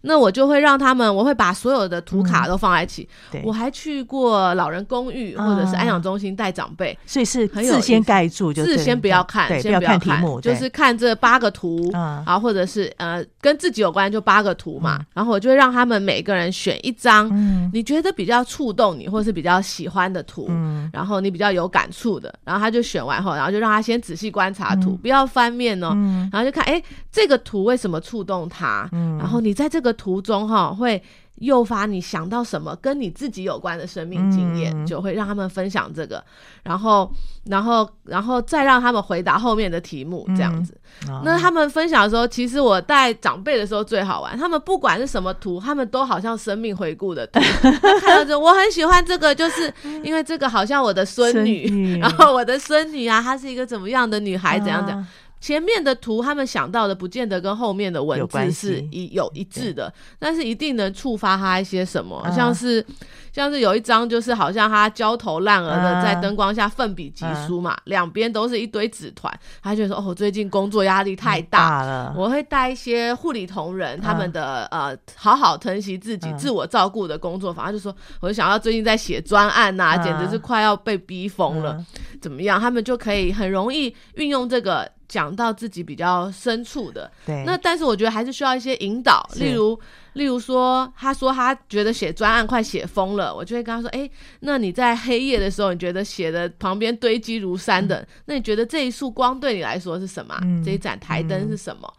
[0.00, 3.08] 那我就会让他们，我会把所有的图卡都放在一起。
[3.32, 17.30] 嗯、我还去过老人公寓或者是安养中心带长辈，所以是事先盖住就，就事先不要看，先不要看题目，就是看这八个图，啊，或者是呃跟自己有关就八个图嘛，嗯、然后我就会让他们每个人选一张
[17.72, 25.92] 你觉得比较触动你或是比较喜欢的图，嗯、然后你比较有感触的，然后他就选完后，然后就让他先仔细观察图，嗯、不要翻面哦。
[25.94, 28.88] 嗯、然后就看，哎，这个图为什么触动他？
[28.92, 31.02] 嗯、然后你在这个图中哈、哦，会
[31.36, 36.24] 诱发你想到什么跟你自己有关的生命经验，嗯、就会让他们分享这个，
[36.62, 37.10] 然后，
[37.46, 40.78] 然后，然后再让他们回答后面的题目，这样子。
[41.08, 47.40] 嗯、那他们分享的时候，其实我带长辈的时候最好玩，他们不管是什么图，他们都好像生命回顾的图。
[48.00, 49.72] 看到这，我很喜欢这个，就是
[50.04, 51.98] 因为这个好像我的孙女，女。
[52.00, 55.06] 然后我的孙女啊，她是一个怎么样的女孩，怎样怎样。
[55.44, 62.82] 前面的图，他们想到的不见得跟后面的文字是一有一致的，但是一定能触发他一些什么，像是
[63.30, 69.30] 像是有一张就是好像他焦头烂额的在灯光下奋笔疾书嘛，两边都是一堆纸团，
[69.62, 81.84] 他就说哦，最近工作压力太大了，我会带一些护理同仁他们的呃好好疼惜自己、自我照顾的工作坊，他就说我就想要最近在写专案呐，简直是快要被逼疯了，
[82.18, 82.58] 怎么样？
[82.58, 84.90] 他们就可以很容易运用这个。
[85.08, 87.10] 讲到自己比较深处的。
[87.26, 87.44] 对。
[87.44, 89.78] 那但是我觉得还是需要一些引导，例如，
[90.14, 94.08] 例如说，他说他觉得写专案快写疯了，我就会跟他说：“哎，
[94.40, 100.38] 那你在黑夜的时候，你觉得写的旁边堆积如山的，嗯、那你觉得这一束光对你来说是什么？
[100.42, 101.92] 嗯、这一盏台灯是什么？”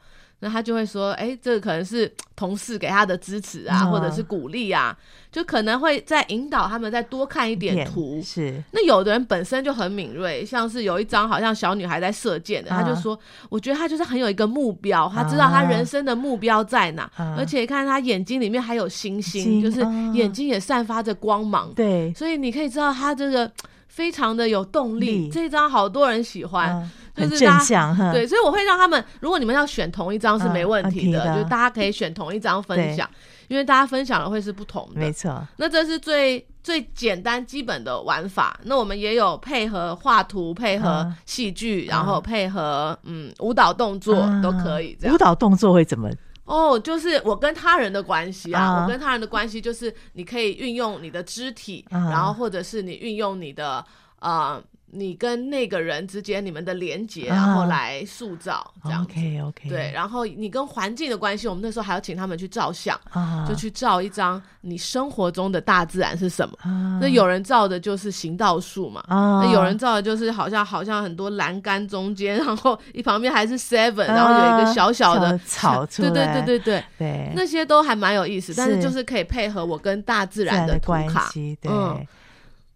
[0.46, 4.96] 嗯那他就会说，哎、欸，这个可能是同事给他的支持啊，哦、或者是鼓励啊，
[5.32, 8.22] 就可能会再引导他们再多看一点图。
[8.24, 13.20] 是，那有的人本身就很敏锐，像是有一张好像小女孩在射箭的，啊、他就说，
[13.50, 19.80] 我觉得他就是很有一个目标，他知道他人生的目标在哪，啊、而且看他眼睛里面还有星星，就是
[20.14, 21.74] 眼睛也散发着光芒。
[21.74, 23.52] 对，所以你可以知道他这个
[23.88, 25.08] 非常的有动力。
[25.08, 26.88] 力这张好多人喜欢。
[27.16, 33.09] 啊就是正向哈，对，所以我会让他们，如果你们要选同一张是没问题的，就是大家可以选同一张分享，
[33.47, 35.41] 因为大家分享的会是不同的，没错。
[35.55, 38.59] 那这是最最简单基本的玩法。
[38.63, 44.97] 那我们也有配合画图、配合戏剧，然后配合嗯舞蹈动作都可以。
[44.99, 45.16] 这样。
[45.16, 46.09] 舞蹈动作会怎么？
[46.43, 53.84] 哦，就是我跟他人的关系啊，我跟他人的关系就是你可以运用你的肢体，然后或者是你运用你的
[54.20, 54.61] 呃。
[54.96, 59.12] 你跟那个人之间你们的连接，然后来塑造这样子。
[59.12, 59.70] OK OK。
[59.70, 63.00] 对，然后你跟环境的关系，我们那时候还要请他们去照相，
[63.48, 66.58] 就去照一张你生活中的大自然是什么。
[67.02, 76.10] 那有人照的就是行道树嘛，那有人照的就是好像好像很多栏杆中间，然后一旁边还是 Seven，然后有一个小小的草出来。
[76.10, 81.58] 对对对对对对，那些都还蛮有意思，但是就是可以配合我跟大自然的关系。
[81.62, 81.72] 对。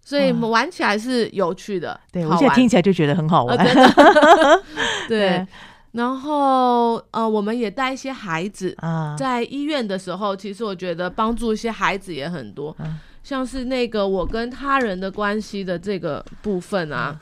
[0.10, 3.56] 所以我们玩起来是有趣的，对，我现在听起来就觉得很好玩。
[5.08, 5.46] 对，
[5.92, 12.76] 然后呃，我们也带一些孩子啊，在医院的时候，其实我觉得帮助一些孩子也很多，
[13.24, 17.16] 像是那个我跟他人的关系的这个部分啊，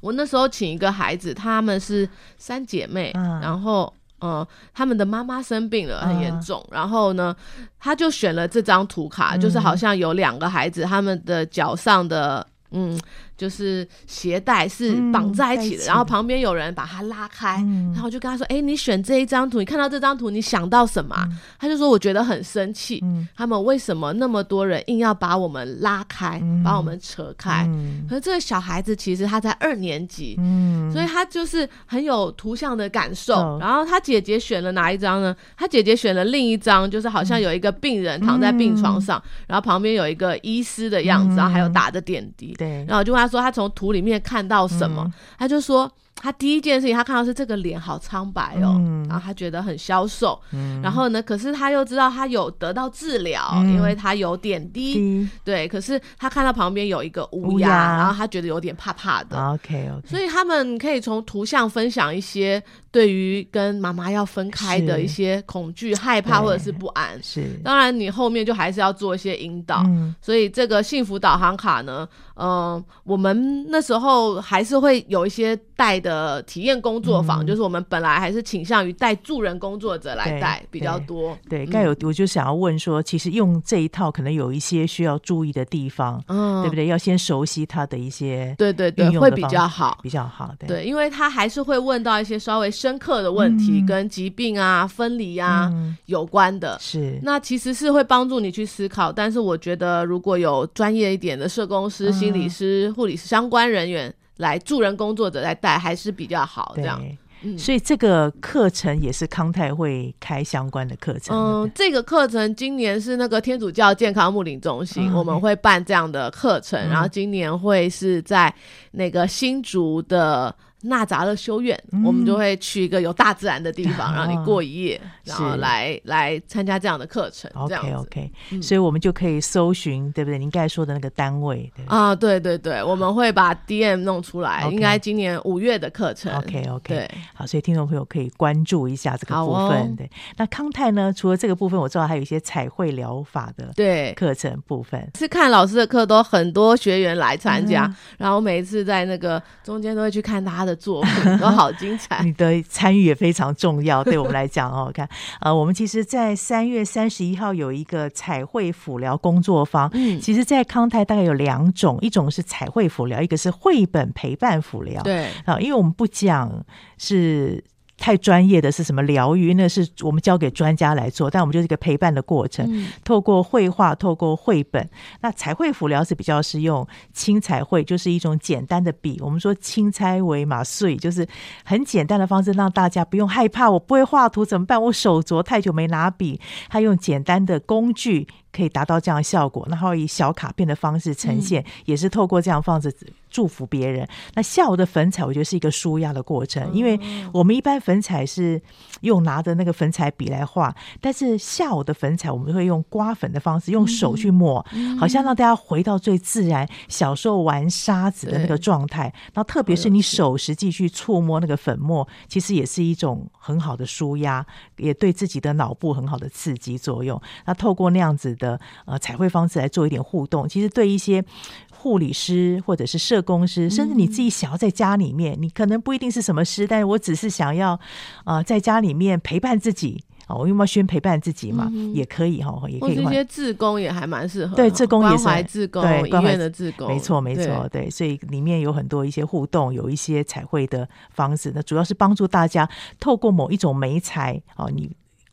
[0.00, 3.12] 我那时候请一个孩子，他们是三姐妹，
[3.42, 3.92] 然后。
[4.22, 6.64] 嗯，他们的妈妈生病了，很严重。
[6.70, 7.34] 嗯、然后呢，
[7.78, 12.98] 他就选了这张图卡，嗯、就是好像有两个孩子，他们的脚上的，嗯。
[13.42, 27.64] 就是鞋带是绑在一起的，嗯、然后旁边有人把它拉开，嗯、然后就跟他说：“哎、欸，你选这一张图，你看到这张图，你想到什么？”嗯、他就说：“我觉得很生气，嗯、他们为什么那么多人硬要把我们拉开，嗯、把我们扯开？
[27.66, 33.34] 嗯、可是这个小孩子其实他在二年级，嗯、所以他就是很有图像的感受。
[33.34, 35.34] 嗯、然后他姐姐选了哪一张呢？
[35.56, 43.31] 他姐姐选了另一张，就是好像有一个病人躺在病床上，嗯、然后旁边有一个医师的样子，然后还有打着点滴，对，然后就问他。
[43.32, 45.90] 说他从图里面看到什么，嗯、他就说。
[46.22, 50.40] 他第一件事情，他看到是这个脸好苍白哦，嗯、然后他觉得很消瘦。
[50.52, 54.94] 嗯、然后呢，可是他又知道他有得到治疗，嗯、因为他有点滴。
[55.00, 59.36] 嗯、对，可是他看到旁边有一个乌鸦，然后他觉得有点怕怕的。
[59.48, 60.06] OK OK。
[60.06, 62.62] 所以他们可以从图像分享一些
[62.92, 67.20] 对于跟妈妈要分开的一些恐惧、害怕或者是不安。
[67.20, 67.60] 是。
[67.64, 69.82] 当然，你后面就还是要做一些引导。
[69.86, 76.11] 嗯、所以这个幸福导航卡呢，嗯、呃，我们那时候还是会有一些带的。
[76.12, 81.36] 呃，体验工作坊、嗯、就是我们本来还是倾向于带助人工作者来带比较多。
[81.48, 86.86] 对，该有我就想要问说，其实用这一套可能有一些需要注意的地方，嗯，对不对？
[86.86, 90.54] 要先熟悉它的一些，对对对，会比较好，比较好。
[90.58, 96.76] 对，对，因为他还是会问到一些稍微深刻的问题，嗯、跟疾病啊、分离啊、嗯、有关的。
[96.78, 99.10] 是，那其实是会帮助你去思考。
[99.10, 104.12] 但是我觉得，如果有专业一点的社工师、嗯、心理师、护理师相关人员。
[104.42, 107.00] 来助人工作者来带还是比较好，这样。
[107.44, 111.36] 嗯，所以这个课程也是康泰会开相关的课程。
[111.36, 118.54] 嗯，这个课程今年是那个天主教健康牧领中心，嗯、我们会办这样的课程，嗯、然后今年会是在
[118.90, 120.54] 那个新竹的。
[120.82, 127.50] 纳杂勒修院，嗯、我们就会去一个有大自然的地方，让、哦、你过一夜，然后来来参加这样的课程。
[127.54, 130.38] OK OK，、嗯、所以我们就可以搜寻，对不对？
[130.38, 136.36] 您刚才说的那个单位，对啊，对对对，我们会把 DM 弄出来，应该今年五月的课程。
[136.38, 139.82] OK OK，对好，所以听众朋友可以关注一下这个部分。
[139.82, 141.12] 哦、对，那康泰呢？
[141.12, 145.08] 除了这个部分，我知道还有一些彩绘疗法的对课程部分。
[145.16, 150.71] 是看老师的课都很多学员来参加，嗯、然后每一次在那个中间都会去看他的。
[150.74, 154.90] 作品都好精彩， 你的参与也非常重要，对我们来讲哦。
[154.92, 155.08] 看，
[155.40, 159.90] 呃，我们其实，在三月三十一号有一个彩绘辅疗工作坊。
[159.94, 165.02] 嗯，其实，在康泰大概有两种，一种是彩绘辅疗，一个是绘本陪伴辅疗。
[165.02, 166.64] 对，啊，因为我们不讲
[166.98, 167.62] 是。
[168.02, 171.30] 太专业的是什么疗愈，那是我们交给专家来做。
[171.30, 174.90] 但我们就是一个陪伴的过程，嗯、透过绘画，透过绘本。
[175.20, 179.20] 那彩绘辅疗是比较是用轻彩绘，就是一种简单的笔。
[179.22, 181.24] 我们说轻彩为马碎，就是
[181.64, 183.70] 很简单的方式，让大家不用害怕。
[183.70, 184.82] 我不会画图怎么办？
[184.82, 188.26] 我手镯太久没拿笔，他用简单的工具。
[188.52, 192.94] 可以达到这样的效果，然后以小卡片的方式呈现，嗯、也是透过这样的方式
[193.30, 194.06] 祝福别人。
[194.34, 197.00] 那下午的粉彩，我觉得是一个舒压的过程，因为
[197.32, 198.60] 我们一般粉彩是
[199.00, 209.04] 用拿着那个粉彩笔来画，但是下午的粉彩，我们会用刮粉的方式，用手去抹，嗯、好像让大家回到最自然小时候玩沙子的那个状态。
[209.32, 214.44] 然后特别是你手实际去触摸那个粉末，其实也是一种很好的舒压，
[214.76, 217.18] 也对自己的脑部很好的刺激作用。
[217.46, 221.24] 那透过那样子的呃彩绘方式来做一点互动，其实对一些
[221.70, 227.78] 护理师或者是社工师，甚至你自己想要在家里面，嗯、你可能不一定是什么师，但是我只是想要
[228.24, 232.90] 呃在家里面陪伴自己哦，我用毛宣陪伴自己嘛，嗯、也可以哈，也可以。
[232.90, 242.68] 或者一些志工也还蛮适合，对，志工也是关怀志工，对，医院的志工，没错没错，对，对，所以里面有很多一些互动，有一些彩绘的方式，那主要是帮助大家
[242.98, 244.90] 透过某一种媒材啊，你。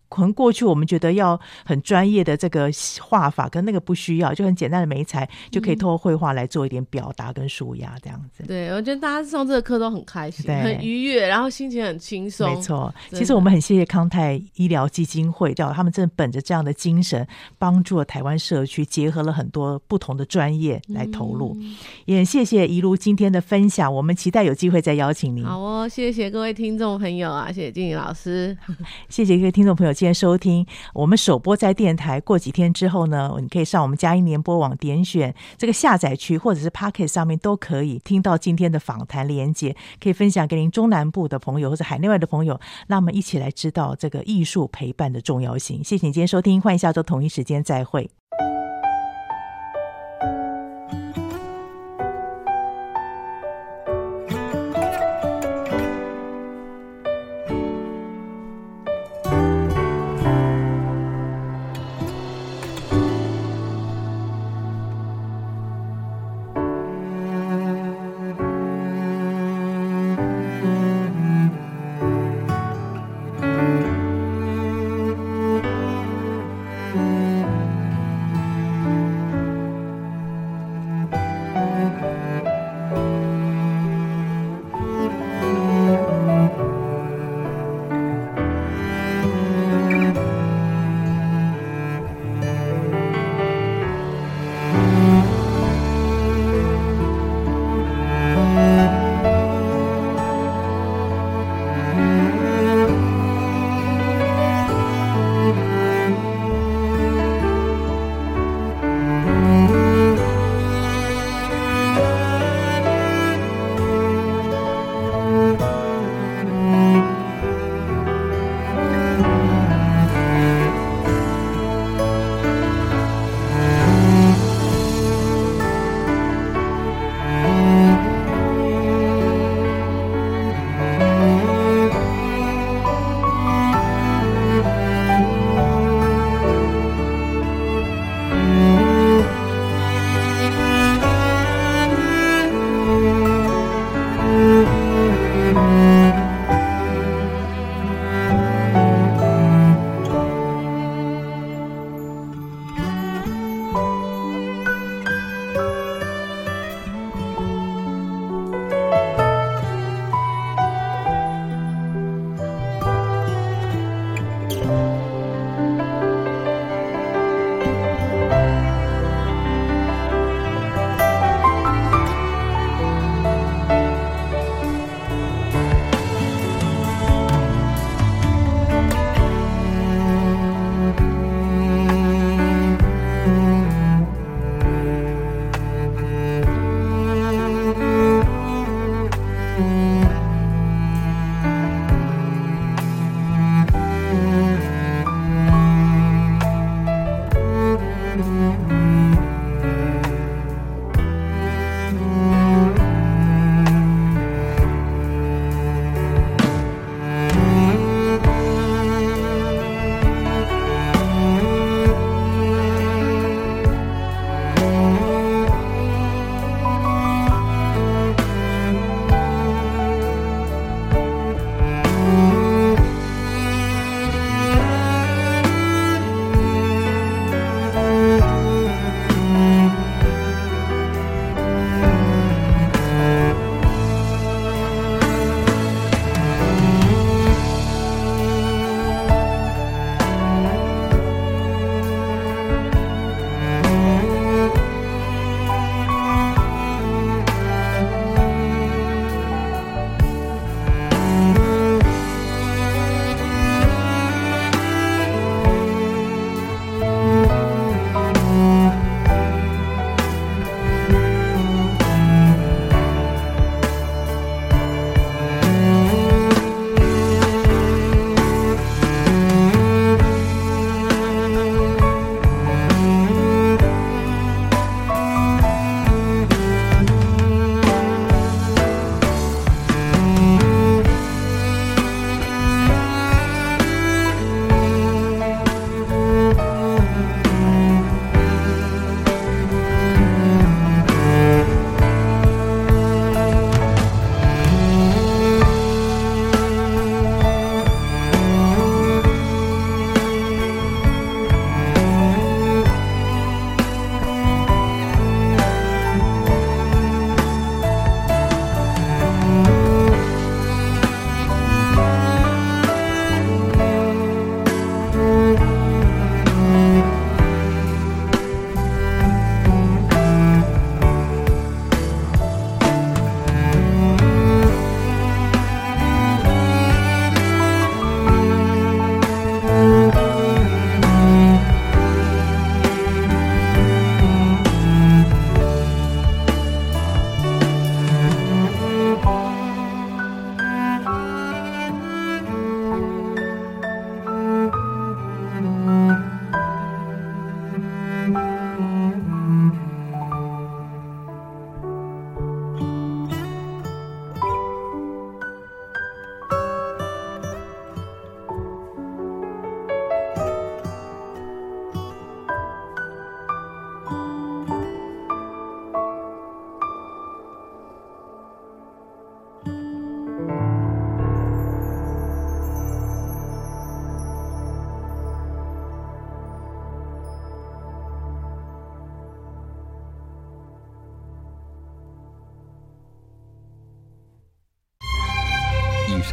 [0.10, 8.44] 可能过去我们觉得要很专业的这个画法，跟那个不需要，就很简单的眉材就可以透过绘画来做一点表达跟舒压这样子。
[8.48, 12.50] 对，我觉得大家上这个课都很开心，很愉悦，然后心情很轻松。
[12.50, 17.28] 没错，其实我们很谢谢康泰医疗基金会，叫他们真的本着这样的精神，
[17.60, 21.56] 帮助了台湾社区，结合了很多不同的专业来投入。
[21.60, 25.46] 嗯、也很谢谢一如今天的分享，我们期待有机会再邀请您。
[25.46, 28.58] 好哦，谢谢各位听众朋友啊，谢谢静怡老师，
[29.08, 29.94] 谢谢各位听众朋友。
[30.00, 45.84] 今天收听我们首播在电台，过几天之后呢，你可以上我们佳音联播网点选这个下载区，或者是 Pocket 上面都可以听到今天的访谈连接，可以分享给您中南部的朋友或者海内外的朋友，那么一起来知道这个艺术陪伴的重要性。
[45.84, 48.10] 谢谢你今天收听，欢迎下周同一时间再会。